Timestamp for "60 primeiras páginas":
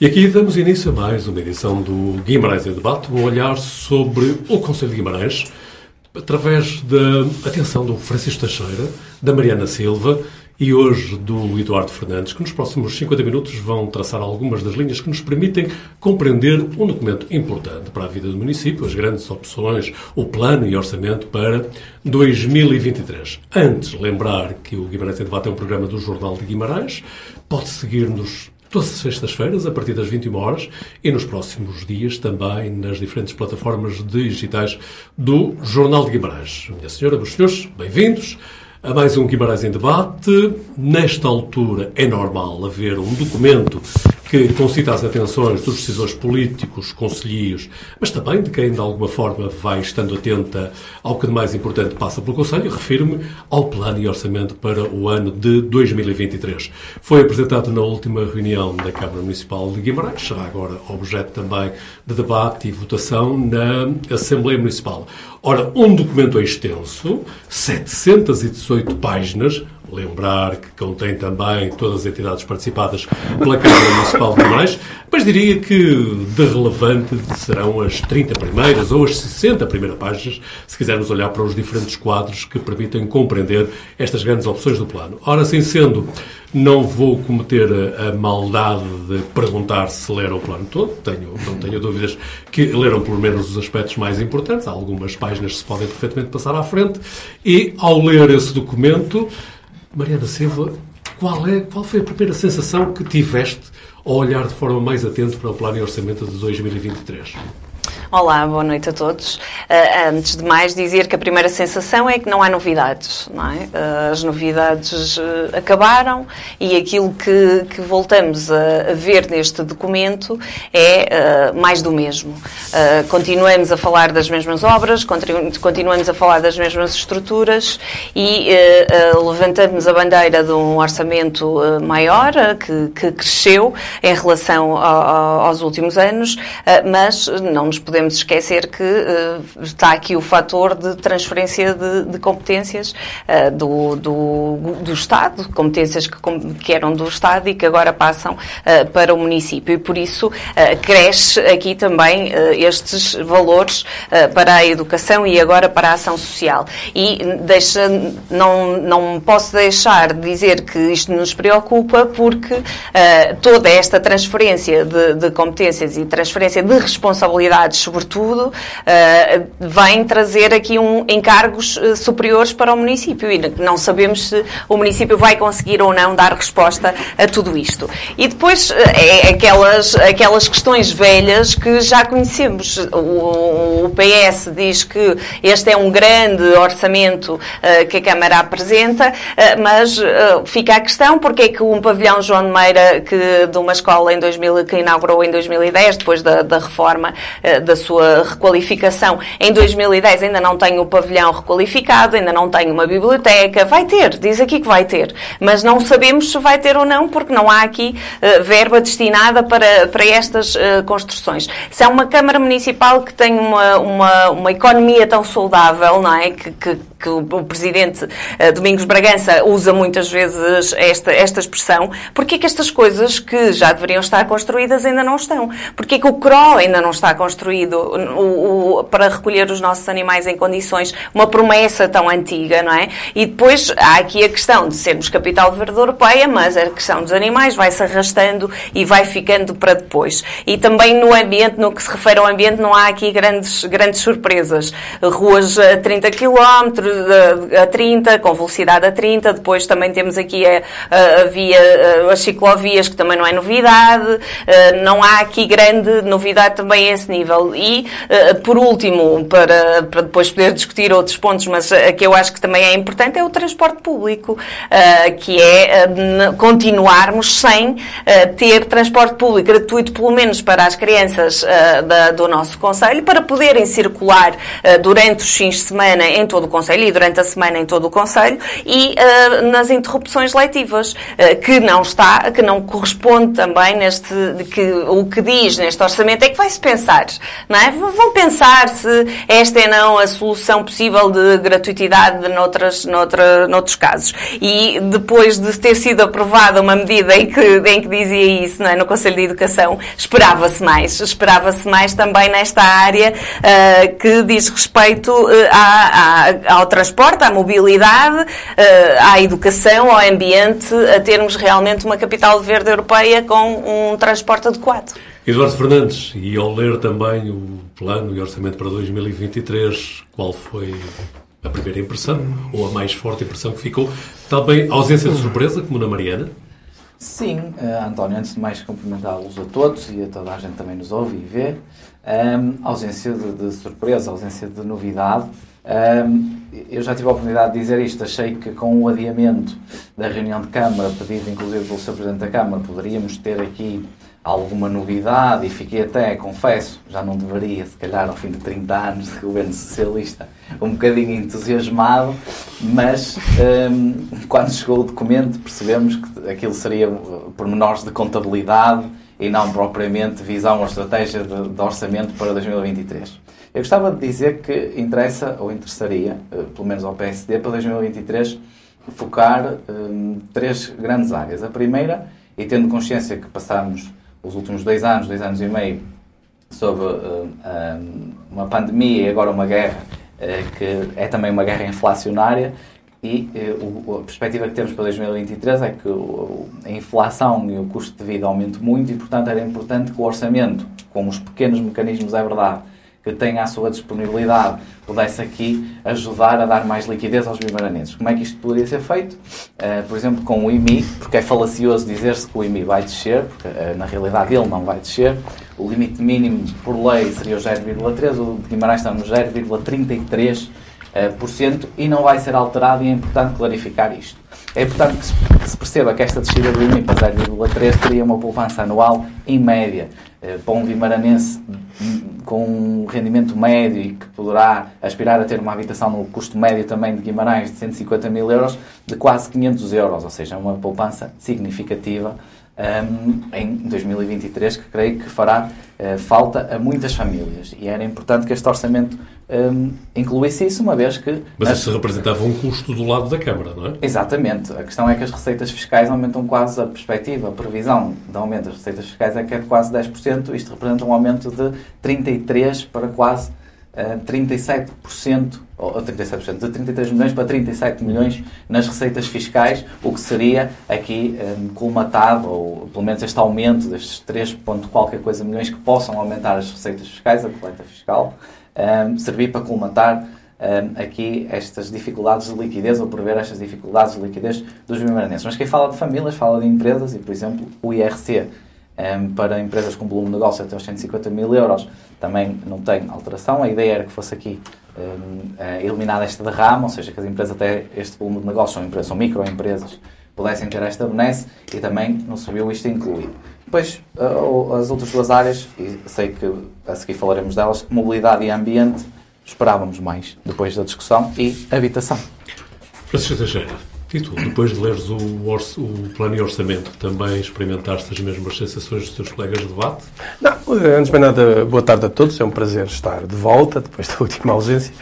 79.16-80.40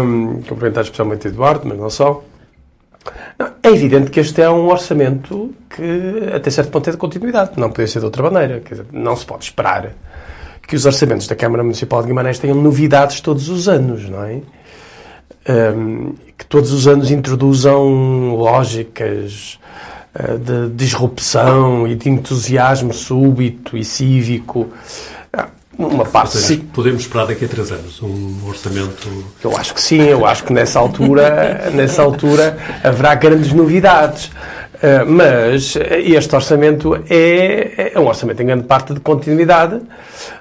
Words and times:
Um, 0.00 0.40
cumprimentar 0.42 0.84
especialmente 0.84 1.28
Eduardo, 1.28 1.68
mas 1.68 1.78
não 1.78 1.90
só. 1.90 2.24
Não, 3.38 3.50
é 3.62 3.68
evidente 3.68 4.10
que 4.10 4.18
este 4.18 4.40
é 4.40 4.48
um 4.48 4.66
orçamento 4.68 5.54
que, 5.68 6.30
até 6.34 6.50
certo 6.50 6.70
ponto, 6.70 6.88
é 6.88 6.92
de 6.92 6.96
continuidade. 6.96 7.52
Não 7.58 7.68
podia 7.68 7.86
ser 7.86 7.98
de 7.98 8.06
outra 8.06 8.22
maneira. 8.22 8.60
Quer 8.60 8.76
dizer, 8.76 8.86
não 8.92 9.14
se 9.14 9.26
pode 9.26 9.44
esperar 9.44 9.92
que 10.66 10.74
os 10.74 10.86
orçamentos 10.86 11.26
da 11.26 11.36
Câmara 11.36 11.62
Municipal 11.62 12.00
de 12.00 12.08
Guimarães 12.08 12.38
tenham 12.38 12.56
novidades 12.56 13.20
todos 13.20 13.50
os 13.50 13.68
anos, 13.68 14.08
não 14.08 14.24
é? 14.24 14.40
Um, 15.48 16.14
que 16.36 16.46
todos 16.46 16.72
os 16.72 16.86
anos 16.86 17.10
introduzam 17.10 18.34
lógicas 18.34 19.58
uh, 20.14 20.38
de 20.38 20.74
disrupção 20.74 21.86
e 21.86 21.94
de 21.94 22.08
entusiasmo 22.08 22.92
súbito 22.92 23.76
e 23.76 23.84
cívico. 23.84 24.68
Ah, 25.32 25.48
uma 25.78 26.04
parte 26.04 26.36
seja, 26.38 26.62
Podemos 26.72 27.02
esperar 27.02 27.26
daqui 27.26 27.44
a 27.44 27.48
três 27.48 27.70
anos 27.70 28.02
um 28.02 28.38
orçamento. 28.46 29.08
Eu 29.42 29.56
acho 29.56 29.74
que 29.74 29.80
sim, 29.80 30.00
eu 30.00 30.24
acho 30.24 30.44
que 30.44 30.52
nessa 30.52 30.78
altura, 30.78 31.70
nessa 31.72 32.02
altura 32.02 32.56
haverá 32.82 33.14
grandes 33.14 33.52
novidades. 33.52 34.30
Uh, 34.74 35.06
mas 35.06 35.76
este 35.76 36.34
orçamento 36.34 36.94
é, 37.08 37.92
é 37.94 37.98
um 37.98 38.06
orçamento 38.06 38.42
em 38.42 38.46
grande 38.46 38.64
parte 38.64 38.92
de 38.92 39.00
continuidade, 39.00 39.80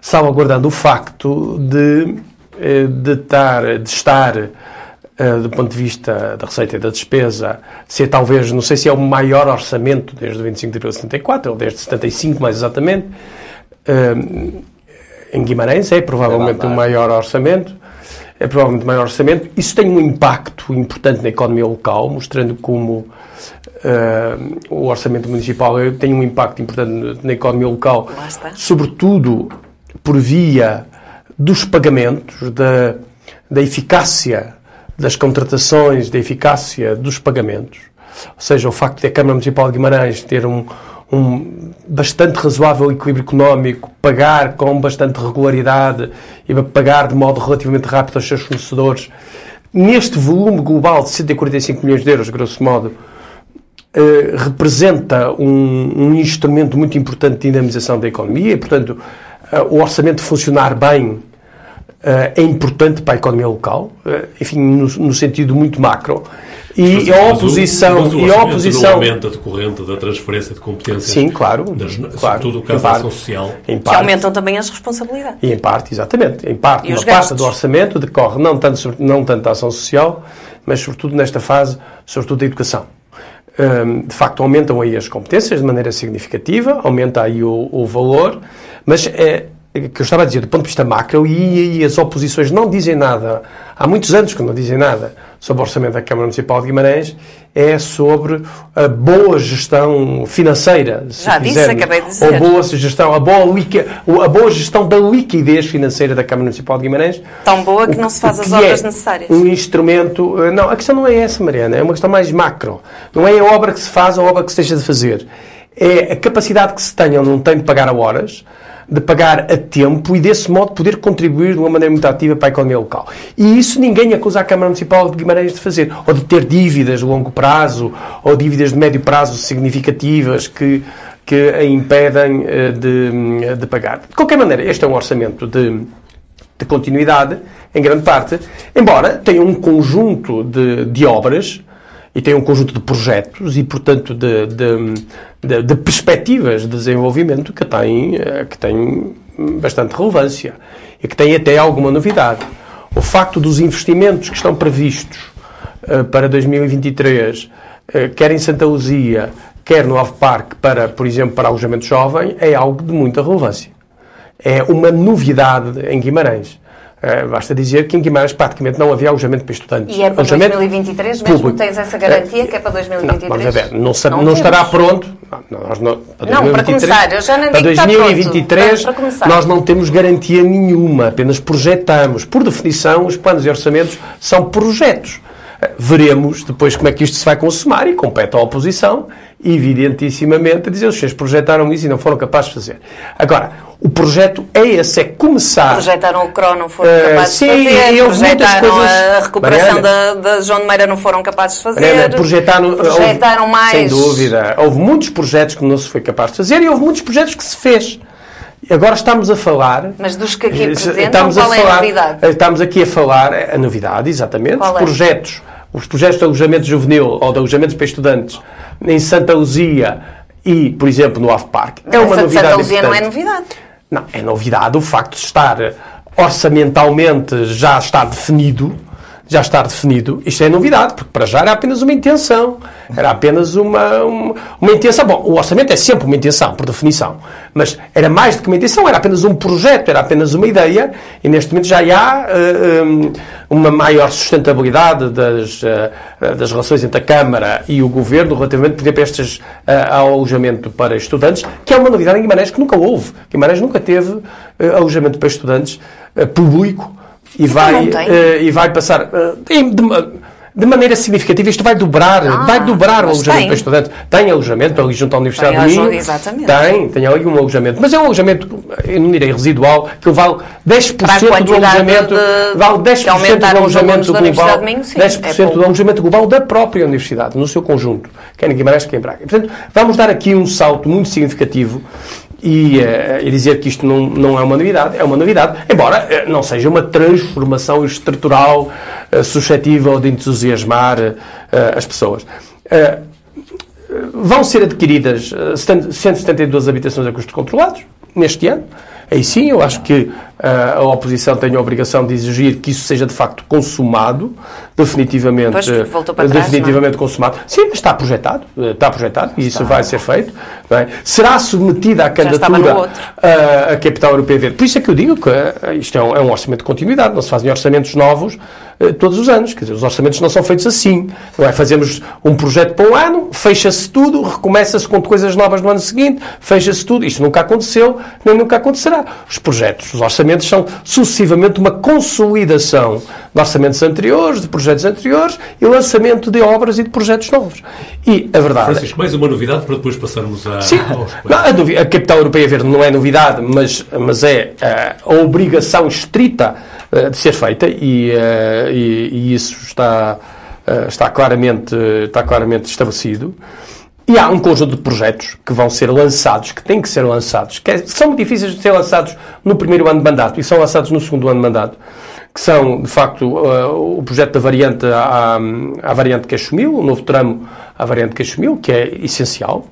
salvaguardando 0.02 0.68
o 0.68 0.72
facto 0.72 1.58
de, 1.60 2.16
eh, 2.60 2.88
de, 2.88 3.16
tar, 3.16 3.80
de 3.80 3.90
estar 3.90 4.50
do 5.42 5.50
ponto 5.50 5.70
de 5.70 5.78
vista 5.78 6.36
da 6.38 6.48
receita 6.48 6.76
e 6.76 6.80
da 6.80 6.90
despesa, 6.90 7.60
ser 7.88 8.08
talvez, 8.08 8.52
não 8.52 8.62
sei 8.62 8.78
se 8.78 8.90
é 8.90 8.94
o 8.94 8.98
maior 8.98 9.48
orçamento 9.48 10.16
desde 10.16 10.40
o 10.40 10.44
25 10.44 10.72
de 10.72 10.78
abril 10.78 10.90
de 10.90 10.96
74, 10.96 11.52
ou 11.52 11.58
desde 11.58 11.80
75 11.80 12.42
mais 12.42 12.56
exatamente, 12.58 13.08
uh, 13.88 14.64
em 15.32 15.44
Guimarães, 15.44 15.92
é 15.92 16.02
provavelmente 16.02 16.66
o 16.66 16.70
maior 16.70 17.12
orçamento, 17.12 17.76
é 18.40 18.48
provavelmente 18.48 18.84
o 18.84 18.88
maior 18.88 19.04
orçamento. 19.04 19.50
Isso 19.56 19.76
tem 19.76 19.90
um 19.90 20.00
impacto 20.00 20.74
importante 20.74 21.22
na 21.22 21.30
economia 21.30 21.66
local, 21.66 22.10
mostrando 22.10 22.56
como 22.56 23.08
uh, 23.84 24.60
o 24.70 24.88
orçamento 24.88 25.30
municipal 25.30 25.76
tem 26.00 26.14
um 26.14 26.24
impacto 26.24 26.62
importante 26.62 27.20
na 27.24 27.34
economia 27.34 27.68
local, 27.68 28.10
sobretudo 28.56 29.50
por 30.04 30.20
via 30.20 30.86
dos 31.38 31.66
pagamentos, 31.66 32.50
da, 32.52 32.96
da 33.50 33.62
eficácia 33.62 34.56
das 34.98 35.16
contratações, 35.16 36.10
da 36.10 36.20
eficácia 36.20 36.96
dos 36.96 37.20
pagamentos. 37.20 37.80
Ou 38.28 38.42
seja, 38.42 38.70
o 38.70 38.72
facto 38.72 39.02
de 39.02 39.08
a 39.08 39.12
Câmara 39.12 39.34
Municipal 39.34 39.68
de 39.68 39.78
Guimarães 39.78 40.22
ter 40.22 40.46
um, 40.46 40.66
um 41.12 41.72
bastante 41.88 42.36
razoável 42.36 42.92
equilíbrio 42.92 43.24
económico, 43.24 43.92
pagar 44.02 44.54
com 44.56 44.80
bastante 44.80 45.20
regularidade 45.20 46.12
e 46.48 46.54
pagar 46.64 47.08
de 47.08 47.16
modo 47.16 47.40
relativamente 47.40 47.86
rápido 47.86 48.18
aos 48.18 48.28
seus 48.28 48.42
fornecedores, 48.42 49.10
neste 49.74 50.18
volume 50.18 50.62
global 50.62 51.04
de 51.04 51.10
145 51.10 51.86
milhões 51.86 52.04
de 52.04 52.12
euros, 52.12 52.30
grosso 52.30 52.64
modo, 52.64 52.94
eh, 53.96 54.36
representa 54.36 55.32
um, 55.34 56.08
um, 56.10 56.16
instrumento 56.16 56.78
muito 56.78 56.98
importante 56.98 57.36
de 57.36 57.52
dinamização 57.52 58.00
da 58.00 58.08
economia 58.08 58.54
e, 58.54 58.58
portanto, 58.58 58.98
eh, 59.52 59.62
o 59.62 59.82
orçamento 59.82 60.22
funcionar 60.22 60.76
bem 60.76 61.20
é 62.04 62.42
importante 62.42 63.02
para 63.02 63.14
a 63.14 63.18
economia 63.18 63.48
local, 63.48 63.92
enfim, 64.40 64.60
no, 64.60 64.88
no 64.88 65.14
sentido 65.14 65.56
muito 65.56 65.82
macro. 65.82 66.24
E 66.76 67.12
a 67.14 67.32
oposição. 67.32 68.02
Mas 68.02 68.14
o, 68.14 68.18
mas 68.18 68.24
o 68.24 68.28
e 68.28 68.32
a 68.34 68.44
oposição. 68.44 68.94
Aumenta 68.94 69.30
decorrente 69.30 69.84
da 69.84 69.96
transferência 69.96 70.54
de 70.54 70.60
competências. 70.60 71.04
Sim, 71.04 71.30
claro. 71.30 71.66
Das, 71.76 71.96
claro 71.96 72.18
sobretudo 72.20 72.60
o 72.60 72.62
caso 72.64 72.84
da 72.84 72.92
ação 72.92 73.12
social. 73.12 73.52
Em 73.68 73.78
parte, 73.78 73.96
que 73.96 74.02
aumentam 74.02 74.32
também 74.32 74.58
as 74.58 74.70
responsabilidades. 74.70 75.38
E 75.42 75.54
em 75.54 75.58
parte, 75.58 75.94
exatamente. 75.94 76.50
Em 76.50 76.56
parte, 76.56 76.90
e 76.90 76.94
uma 76.94 77.06
parte 77.06 77.34
do 77.36 77.46
orçamento 77.46 78.00
decorre 78.00 78.42
não 78.42 78.58
tanto, 78.58 78.96
não 78.98 79.24
tanto 79.24 79.44
da 79.44 79.52
ação 79.52 79.70
social, 79.70 80.26
mas 80.66 80.80
sobretudo 80.80 81.16
nesta 81.16 81.40
fase, 81.40 81.78
sobretudo 82.06 82.40
da 82.40 82.46
educação. 82.46 82.86
Um, 83.58 84.08
de 84.08 84.16
facto, 84.16 84.42
aumentam 84.42 84.82
aí 84.82 84.98
as 84.98 85.08
competências 85.08 85.60
de 85.60 85.66
maneira 85.66 85.92
significativa, 85.92 86.82
aumenta 86.84 87.22
aí 87.22 87.44
o, 87.44 87.70
o 87.72 87.86
valor, 87.86 88.42
mas 88.84 89.06
é, 89.06 89.46
que 89.74 90.02
eu 90.02 90.04
estava 90.04 90.22
a 90.22 90.26
dizer, 90.26 90.42
do 90.42 90.48
ponto 90.48 90.62
de 90.62 90.68
vista 90.68 90.84
macro, 90.84 91.26
e, 91.26 91.80
e, 91.80 91.84
as 91.84 91.98
oposições 91.98 92.52
não 92.52 92.70
dizem 92.70 92.96
nada, 92.96 93.42
há 93.76 93.88
muitos 93.88 94.14
anos 94.14 94.32
que 94.36 94.44
não 94.44 94.54
dizem 94.54 94.78
nada 94.78 95.16
sobre 95.40 95.62
o 95.62 95.66
orçamento 95.66 95.94
da 95.94 96.02
Câmara 96.02 96.28
Municipal 96.28 96.62
de 96.62 96.68
Guimarães, 96.68 97.18
é 97.56 97.80
sobre 97.80 98.44
a 98.76 98.88
boa 98.88 99.40
gestão 99.40 100.26
financeira. 100.28 101.08
Se 101.10 101.26
Já 101.26 101.40
disse, 101.40 101.60
acabei 101.60 102.02
de 102.02 102.08
dizer. 102.08 102.34
Ou 102.34 102.52
boa 102.52 102.62
gestão, 102.64 103.14
a 103.16 103.20
boa, 103.20 103.46
a 104.24 104.28
boa 104.28 104.52
gestão 104.52 104.88
da 104.88 104.98
liquidez 104.98 105.66
financeira 105.66 106.14
da 106.14 106.24
Câmara 106.24 106.44
Municipal 106.44 106.78
de 106.78 106.84
Guimarães. 106.84 107.22
Tão 107.44 107.64
boa 107.64 107.88
que 107.88 107.98
não 107.98 108.12
se 108.12 108.20
faz 108.20 108.40
as 108.40 108.52
obras 108.52 108.80
é 108.80 108.84
necessárias. 108.84 109.30
Um 109.32 109.48
instrumento. 109.48 110.42
Eh, 110.44 110.52
não, 110.52 110.70
a 110.70 110.76
questão 110.76 110.96
não 110.96 111.08
é 111.08 111.16
essa, 111.16 111.44
Mariana, 111.44 111.78
é 111.78 111.82
uma 111.82 111.94
questão 111.94 112.10
mais 112.10 112.32
macro. 112.32 112.80
Não 113.14 113.28
é 113.28 113.40
a 113.40 113.44
obra 113.44 113.74
que 113.74 113.80
se 113.80 113.90
faz 113.90 114.20
ou 114.20 114.26
a 114.28 114.30
obra 114.30 114.44
que 114.44 114.52
se 114.52 114.58
deixa 114.58 114.76
de 114.76 114.84
fazer. 114.84 115.28
É 115.76 116.14
a 116.14 116.16
capacidade 116.16 116.74
que 116.76 116.82
se 116.82 116.96
tem 116.96 117.18
ou 117.18 117.26
não 117.26 117.40
tem 117.40 117.58
de 117.58 117.64
pagar 117.64 117.90
a 117.90 117.94
horas 117.94 118.46
de 118.94 119.02
pagar 119.02 119.52
a 119.52 119.58
tempo 119.58 120.16
e, 120.16 120.20
desse 120.20 120.52
modo, 120.52 120.74
poder 120.74 120.98
contribuir 120.98 121.54
de 121.54 121.60
uma 121.60 121.70
maneira 121.70 121.92
muito 121.92 122.06
ativa 122.06 122.36
para 122.36 122.50
a 122.50 122.52
economia 122.52 122.78
local. 122.78 123.08
E 123.36 123.58
isso 123.58 123.80
ninguém 123.80 124.14
acusa 124.14 124.42
a 124.42 124.44
Câmara 124.44 124.68
Municipal 124.68 125.10
de 125.10 125.18
Guimarães 125.18 125.52
de 125.52 125.60
fazer. 125.60 125.92
Ou 126.06 126.14
de 126.14 126.24
ter 126.26 126.46
dívidas 126.46 127.00
de 127.00 127.06
longo 127.06 127.32
prazo, 127.32 127.92
ou 128.24 128.36
dívidas 128.36 128.72
de 128.72 128.78
médio 128.78 129.02
prazo 129.02 129.36
significativas 129.36 130.48
que, 130.48 130.84
que 131.26 131.50
a 131.50 131.64
impedem 131.64 132.46
eh, 132.48 132.72
de, 132.72 133.56
de 133.56 133.66
pagar. 133.66 134.02
De 134.08 134.16
qualquer 134.16 134.38
maneira, 134.38 134.64
este 134.64 134.86
é 134.86 134.88
um 134.88 134.94
orçamento 134.94 135.48
de, 135.48 135.82
de 136.60 136.66
continuidade, 136.68 137.40
em 137.74 137.82
grande 137.82 138.04
parte, 138.04 138.40
embora 138.76 139.18
tenha 139.18 139.42
um 139.42 139.56
conjunto 139.56 140.44
de, 140.44 140.86
de 140.86 141.04
obras 141.04 141.64
e 142.16 142.22
tem 142.22 142.34
um 142.34 142.42
conjunto 142.42 142.74
de 142.74 142.80
projetos 142.80 143.58
e, 143.58 143.64
portanto, 143.64 144.14
de, 144.14 144.46
de, 144.48 144.94
de, 145.42 145.64
de 145.64 145.76
perspectivas 145.76 146.62
de 146.62 146.68
desenvolvimento 146.68 147.52
que 147.52 147.66
têm, 147.66 148.16
eh, 148.16 148.46
que 148.48 148.58
têm 148.58 149.16
bastante 149.60 149.96
relevância 149.96 150.54
e 151.02 151.08
que 151.08 151.16
têm 151.16 151.36
até 151.36 151.58
alguma 151.58 151.90
novidade. 151.92 152.46
O 152.96 153.02
facto 153.02 153.40
dos 153.40 153.60
investimentos 153.60 154.30
que 154.30 154.36
estão 154.36 154.54
previstos 154.54 155.18
uh, 155.88 156.04
para 156.06 156.30
2023, 156.30 157.46
uh, 157.46 158.14
quer 158.16 158.30
em 158.30 158.38
Santa 158.38 158.66
Luzia, 158.68 159.32
quer 159.66 159.86
no 159.86 159.98
Ave 159.98 160.14
Parque, 160.14 160.56
para, 160.56 160.88
por 160.88 161.08
exemplo, 161.08 161.34
para 161.34 161.48
alojamento 161.48 161.86
jovem, 161.86 162.36
é 162.40 162.54
algo 162.54 162.84
de 162.84 162.94
muita 162.94 163.24
relevância. 163.24 163.72
É 164.38 164.62
uma 164.62 164.92
novidade 164.92 165.80
em 165.88 166.00
Guimarães. 166.00 166.60
Uh, 167.04 167.28
basta 167.28 167.54
dizer 167.54 167.86
que 167.86 167.98
em 167.98 168.02
Guimarães 168.02 168.32
praticamente 168.32 168.80
não 168.80 168.94
havia 168.94 169.10
alojamento 169.10 169.44
para 169.44 169.52
estudantes. 169.52 169.98
E 169.98 170.02
é 170.02 170.10
para 170.10 170.22
alojamento 170.22 170.56
2023 170.56 171.22
mesmo? 171.22 171.38
Público. 171.38 171.58
Tens 171.58 171.78
essa 171.78 171.98
garantia 171.98 172.46
uh, 172.46 172.48
que 172.48 172.56
é 172.56 172.60
para 172.60 172.72
2023? 172.72 173.30
Não, 173.30 173.38
vamos 173.38 173.54
ver, 173.54 173.72
não, 173.74 174.18
não, 174.18 174.24
não 174.24 174.34
estará 174.34 174.64
pronto. 174.64 175.08
Não, 175.52 175.60
nós 175.60 175.80
não, 175.80 175.98
para, 175.98 176.32
não, 176.32 176.52
para 176.54 176.64
começar, 176.64 177.12
eu 177.12 177.22
já 177.22 177.38
não 177.38 177.52
para 177.52 177.62
2023 177.62 178.84
para, 178.84 178.94
para 178.94 179.28
nós 179.28 179.46
não 179.46 179.62
temos 179.62 179.90
garantia 179.90 180.44
nenhuma, 180.44 181.10
apenas 181.10 181.42
projetamos. 181.42 182.24
Por 182.24 182.42
definição, 182.42 183.06
os 183.06 183.18
planos 183.18 183.46
e 183.46 183.50
orçamentos 183.50 184.00
são 184.18 184.46
projetos. 184.46 185.20
Veremos 185.78 186.44
depois 186.44 186.76
como 186.76 186.88
é 186.88 186.92
que 186.92 187.04
isto 187.04 187.18
se 187.18 187.26
vai 187.26 187.36
consumar 187.36 187.88
e 187.88 187.94
compete 187.94 188.36
à 188.36 188.40
oposição, 188.40 189.08
evidentissimamente, 189.44 190.70
a 190.70 190.72
dizer 190.72 190.88
os 190.88 190.96
senhores 190.96 191.14
projetaram 191.14 191.72
isso 191.74 191.86
e 191.86 191.90
não 191.90 191.98
foram 191.98 192.18
capazes 192.18 192.50
de 192.50 192.56
fazer. 192.56 192.80
Agora, 193.18 193.52
o 193.80 193.90
projeto 193.90 194.46
é 194.54 194.62
esse, 194.62 195.02
é 195.02 195.04
começar. 195.04 195.74
Projetaram 195.74 196.26
o 196.26 196.32
CRO, 196.32 196.56
não 196.56 196.70
foram 196.70 196.90
uh, 196.90 197.10
capazes 197.10 197.36
sim, 197.36 197.48
de 197.48 197.70
fazer. 197.70 198.04
Projetaram 198.06 198.70
coisas... 198.70 198.92
a 198.92 199.20
recuperação 199.20 199.82
da, 199.82 200.14
da, 200.14 200.42
João 200.42 200.62
de 200.62 200.68
Meira, 200.68 200.88
não 200.88 200.96
foram 200.96 201.22
capazes 201.22 201.58
de 201.58 201.64
fazer. 201.64 201.82
Mariana, 201.82 202.16
projetaram, 202.16 202.76
projetaram 202.76 203.42
houve, 203.42 203.52
mais. 203.52 203.72
Sem 203.72 203.88
dúvida. 203.90 204.56
Houve 204.58 204.80
muitos 204.80 205.10
projetos 205.10 205.56
que 205.56 205.66
não 205.66 205.78
se 205.78 205.90
foi 205.90 206.00
capaz 206.00 206.32
de 206.32 206.38
fazer 206.38 206.62
e 206.62 206.70
houve 206.70 206.82
muitos 206.82 207.02
projetos 207.02 207.36
que 207.36 207.44
se 207.44 207.58
fez. 207.58 208.00
Agora 208.70 208.96
estamos 208.96 209.30
a 209.30 209.36
falar. 209.36 209.92
Mas 209.98 210.16
dos 210.16 210.36
que 210.36 210.48
aqui 210.48 210.64
apresentam, 210.64 211.04
estamos 211.04 211.36
qual 211.36 211.52
a 211.52 211.56
falar, 211.56 211.68
é 211.68 211.72
a 211.72 211.76
novidade? 211.76 212.30
Estamos 212.30 212.62
aqui 212.62 212.84
a 212.84 212.88
falar, 212.88 213.34
a 213.34 213.58
novidade, 213.58 214.10
exatamente, 214.10 214.58
qual 214.58 214.76
os 214.76 214.82
é? 214.82 214.84
projetos. 214.84 215.42
Os 215.74 215.88
projetos 215.88 216.20
de 216.20 216.24
alojamento 216.24 216.66
juvenil 216.66 217.18
ou 217.20 217.32
de 217.32 217.40
alojamento 217.40 217.76
para 217.76 217.86
estudantes 217.86 218.40
em 218.86 219.00
Santa 219.00 219.34
Luzia 219.34 220.02
e, 220.46 220.70
por 220.70 220.88
exemplo, 220.88 221.22
no 221.22 221.30
Off 221.30 221.46
Park. 221.46 221.80
É 221.92 221.98
uma 221.98 222.16
novidade. 222.16 222.48
Santa 222.48 222.58
Luzia 222.58 222.82
não 222.84 222.94
é 222.94 223.02
novidade. 223.02 223.46
Não, 223.90 224.06
é 224.14 224.22
novidade 224.22 224.78
o 224.78 224.82
facto 224.82 225.14
de 225.14 225.26
estar 225.26 225.58
orçamentalmente 226.16 227.46
já 227.46 227.80
estar 227.80 228.06
definido, 228.06 228.76
já 229.34 229.42
estar 229.42 229.64
definido, 229.64 230.22
isto 230.26 230.44
é 230.44 230.50
novidade, 230.50 230.94
porque 230.94 231.10
para 231.12 231.26
já 231.26 231.40
era 231.40 231.52
apenas 231.52 231.82
uma 231.82 231.92
intenção, 231.92 232.58
era 232.96 233.10
apenas 233.10 233.56
uma, 233.56 234.04
uma, 234.04 234.36
uma, 234.62 234.72
intenção. 234.72 235.06
Bom, 235.06 235.24
o 235.26 235.34
orçamento 235.38 235.74
é 235.74 235.76
sempre 235.76 236.06
uma 236.06 236.16
intenção, 236.16 236.54
por 236.54 236.68
definição, 236.68 237.18
mas 237.54 237.78
era 237.96 238.10
mais 238.10 238.36
do 238.36 238.44
que 238.44 238.48
uma 238.48 238.56
intenção, 238.56 238.88
era 238.88 238.98
apenas 238.98 239.24
um 239.24 239.34
projeto, 239.34 239.90
era 239.90 240.02
apenas 240.02 240.36
uma 240.36 240.46
ideia, 240.48 240.92
e 241.24 241.30
neste 241.30 241.52
momento 241.52 241.66
já 241.66 241.80
há 241.80 242.28
uh, 242.28 242.86
um, 242.86 243.14
uma 243.50 243.72
maior 243.72 244.12
sustentabilidade 244.12 245.10
das, 245.10 245.64
uh, 245.64 246.36
das 246.36 246.52
relações 246.52 246.84
entre 246.84 247.02
a 247.02 247.04
Câmara 247.04 247.64
e 247.68 247.82
o 247.82 247.90
Governo 247.90 248.36
relativamente, 248.36 248.76
por 248.76 248.84
exemplo, 248.84 249.00
a 249.00 249.04
estes, 249.04 249.38
uh, 249.38 249.42
ao 249.90 250.14
alojamento 250.14 250.70
para 250.70 250.96
estudantes, 250.96 251.44
que 251.66 251.74
é 251.74 251.78
uma 251.78 251.90
novidade 251.90 252.20
em 252.20 252.22
Guimarães 252.22 252.52
que 252.52 252.60
nunca 252.60 252.78
houve. 252.78 253.12
Guimarães 253.32 253.60
nunca 253.60 253.80
teve 253.80 254.22
alojamento 254.76 255.18
para 255.18 255.28
estudantes 255.28 255.80
público 256.36 256.96
e 257.38 257.46
então 257.46 257.56
vai, 257.56 258.42
e 258.42 258.52
vai 258.52 258.72
passar. 258.72 259.10
Em, 259.50 259.70
de, 259.70 259.84
de 260.56 260.66
maneira 260.66 260.96
significativa. 260.96 261.50
Isto 261.50 261.64
vai 261.64 261.76
dobrar, 261.76 262.26
ah, 262.28 262.38
vai 262.46 262.60
dobrar 262.60 263.06
o 263.06 263.10
alojamento 263.10 263.40
tem. 263.40 263.48
para 263.48 263.56
estudantes. 263.56 263.92
Tem 264.10 264.30
alojamento 264.30 264.82
ali 264.82 264.94
junto 264.94 265.16
à 265.16 265.20
Universidade 265.20 265.58
tem, 265.58 265.76
do 265.76 265.82
Minho. 265.82 265.94
Exatamente. 265.94 266.46
Tem, 266.46 266.90
tem 266.90 267.08
ali 267.08 267.26
um 267.26 267.38
alojamento. 267.38 267.82
Mas 267.82 267.92
é 267.92 267.98
um 267.98 268.06
alojamento, 268.06 268.64
eu 268.88 269.00
não 269.00 269.12
direi 269.12 269.32
residual, 269.32 269.90
que 270.00 270.12
vale 270.12 270.38
10% 270.68 271.44
do 271.44 271.56
alojamento, 271.56 272.14
de, 272.14 272.58
vale 272.58 272.78
10% 272.80 273.38
do 273.38 273.58
alojamento 273.58 274.14
global, 274.14 274.62
Minho, 274.62 274.84
sim, 274.84 275.00
10% 275.00 275.40
é 275.40 275.46
do 275.54 275.64
alojamento 275.64 276.02
global 276.02 276.28
da 276.28 276.40
própria 276.40 276.86
universidade, 276.86 277.38
no 277.38 277.48
seu 277.48 277.62
conjunto, 277.62 278.10
quer 278.38 278.52
em 278.52 278.56
Guimarães, 278.56 278.86
quer 278.86 278.98
em 278.98 279.00
Braga. 279.00 279.20
Portanto, 279.28 279.52
vamos 279.74 279.98
dar 279.98 280.10
aqui 280.10 280.36
um 280.36 280.46
salto 280.46 280.88
muito 280.88 281.10
significativo 281.10 281.82
e, 282.44 282.80
uh, 282.80 283.26
e, 283.26 283.32
dizer 283.32 283.60
que 283.62 283.70
isto 283.70 283.86
não, 283.86 284.06
não 284.06 284.38
é 284.38 284.44
uma 284.44 284.58
novidade, 284.58 284.98
é 284.98 285.04
uma 285.04 285.16
novidade, 285.16 285.64
embora 285.72 286.06
uh, 286.06 286.30
não 286.30 286.44
seja 286.44 286.68
uma 286.68 286.82
transformação 286.82 287.86
estrutural 287.86 288.70
uh, 289.12 289.24
suscetível 289.24 290.00
de 290.00 290.10
entusiasmar 290.10 290.98
as 291.76 291.86
pessoas. 291.86 292.26
vão 294.14 294.44
ser 294.44 294.64
adquiridas 294.64 295.32
172 295.56 296.68
habitações 296.68 297.08
a 297.08 297.12
custos 297.12 297.34
controlados 297.34 297.84
neste 298.16 298.48
ano. 298.48 298.64
Aí 299.12 299.24
sim, 299.24 299.50
eu 299.50 299.62
acho 299.62 299.82
que 299.82 300.12
a 300.44 300.82
oposição 300.82 301.38
tem 301.38 301.56
a 301.56 301.60
obrigação 301.60 302.06
de 302.06 302.14
exigir 302.14 302.58
que 302.58 302.72
isso 302.72 302.82
seja 302.82 303.06
de 303.06 303.14
facto 303.14 303.46
consumado, 303.48 304.36
definitivamente, 304.76 305.52
pois, 305.54 305.66
trás, 305.66 306.32
definitivamente 306.32 306.98
consumado. 306.98 307.38
Sim, 307.48 307.66
mas 307.66 307.76
está 307.76 307.94
projetado, 307.94 308.44
eh, 308.58 308.72
está 308.72 308.92
projetado 308.92 309.34
e 309.38 309.48
isso 309.48 309.64
vai 309.64 309.84
ser 309.84 310.00
feito. 310.00 310.34
É? 310.70 310.88
Será 311.04 311.40
submetida 311.40 312.06
à 312.06 312.10
candidatura 312.10 312.90
a, 313.22 313.74
a 313.74 313.78
capital 313.78 314.12
europeia 314.12 314.40
verde. 314.40 314.58
Por 314.58 314.66
isso 314.66 314.78
é 314.78 314.82
que 314.82 314.90
eu 314.90 314.96
digo 314.96 315.16
que 315.16 315.30
isto 315.76 315.98
é 315.98 316.04
um, 316.04 316.16
é 316.16 316.20
um 316.20 316.32
orçamento 316.32 316.60
de 316.60 316.66
continuidade, 316.66 317.14
não 317.14 317.22
se 317.22 317.30
fazem 317.30 317.50
orçamentos 317.50 317.96
novos 317.96 318.38
todos 319.00 319.18
os 319.20 319.30
anos. 319.30 319.54
Quer 319.54 319.62
dizer, 319.62 319.74
os 319.74 319.84
orçamentos 319.84 320.20
não 320.20 320.30
são 320.30 320.44
feitos 320.44 320.66
assim. 320.68 321.10
Não 321.38 321.46
é? 321.48 321.52
Fazemos 321.52 322.02
um 322.24 322.36
projeto 322.36 322.74
para 322.74 322.90
um 322.90 322.96
ano, 322.96 323.30
fecha-se 323.32 323.90
tudo, 323.90 324.22
recomeça-se 324.22 324.88
com 324.88 325.02
coisas 325.02 325.36
novas 325.36 325.62
no 325.62 325.70
ano 325.70 325.80
seguinte, 325.80 326.22
fecha-se 326.40 326.86
tudo. 326.86 327.06
Isto 327.06 327.22
nunca 327.22 327.42
aconteceu, 327.42 328.00
nem 328.26 328.38
nunca 328.38 328.58
acontecerá. 328.58 329.06
Os 329.30 329.38
projetos, 329.38 329.94
os 329.94 330.02
orçamentos 330.02 330.33
orçamentos 330.34 330.48
são 330.48 330.66
sucessivamente 330.84 331.60
uma 331.60 331.72
consolidação 331.72 333.02
de 333.34 333.40
orçamentos 333.40 333.82
anteriores, 333.84 334.42
de 334.42 334.48
projetos 334.48 334.86
anteriores 334.86 335.40
e 335.62 335.66
lançamento 335.66 336.30
de 336.32 336.42
obras 336.42 336.80
e 336.80 336.84
de 336.84 336.90
projetos 336.90 337.30
novos. 337.32 337.62
E 338.06 338.30
a 338.34 338.40
verdade. 338.40 338.72
Francisco, 338.72 338.98
mais 338.98 339.14
uma 339.14 339.28
novidade 339.28 339.66
para 339.66 339.76
depois 339.76 339.96
passarmos 339.96 340.46
a, 340.46 340.62
Sim, 340.62 340.80
a, 340.80 341.82
a 341.82 341.86
Capital 341.86 342.18
Europeia 342.18 342.48
Verde 342.48 342.66
não 342.68 342.84
é 342.84 342.92
novidade, 342.92 343.42
mas, 343.42 343.86
mas 344.00 344.24
é 344.24 344.54
eh, 344.62 344.96
a 345.06 345.14
obrigação 345.16 345.88
estrita 345.88 346.56
eh, 346.92 347.10
de 347.10 347.18
ser 347.18 347.34
feita 347.34 347.68
e, 347.68 348.12
eh, 348.12 348.70
e- 348.72 349.10
e 349.12 349.34
isso 349.34 349.56
está, 349.66 350.18
eh, 350.66 350.86
está, 350.88 351.10
claramente, 351.10 351.76
está 352.06 352.24
claramente 352.24 352.66
estabelecido. 352.66 353.34
E 354.06 354.18
há 354.20 354.28
um 354.30 354.38
conjunto 354.38 354.76
de 354.76 354.82
projetos 354.82 355.38
que 355.46 355.54
vão 355.54 355.70
ser 355.70 355.90
lançados, 355.90 356.52
que 356.52 356.62
têm 356.62 356.82
que 356.82 356.90
ser 356.90 357.04
lançados, 357.04 357.60
que 357.60 357.72
é- 357.72 357.78
são 357.86 358.16
difíceis 358.16 358.54
de 358.54 358.62
ser 358.62 358.72
lançados 358.72 359.16
no 359.46 359.56
primeiro 359.56 359.88
ano 359.88 360.00
de 360.00 360.04
mandato 360.04 360.40
e 360.40 360.44
são 360.44 360.60
lançados 360.60 360.92
no 360.92 361.00
segundo 361.00 361.30
ano 361.30 361.40
de 361.40 361.48
mandato, 361.48 361.78
que 362.34 362.42
são, 362.42 362.82
de 362.82 362.90
facto, 362.90 363.24
eh, 363.46 363.66
o 363.66 364.02
projeto 364.04 364.34
da 364.34 364.40
variante 364.42 364.86
à 364.88 365.94
variante 365.94 366.28
Caxomil, 366.28 366.76
o 366.80 366.84
novo 366.84 367.02
tramo 367.04 367.48
à 367.78 367.86
variante 367.86 368.14
Caxomil, 368.14 368.58
que 368.58 368.72
é 368.72 368.98
essencial 369.04 369.66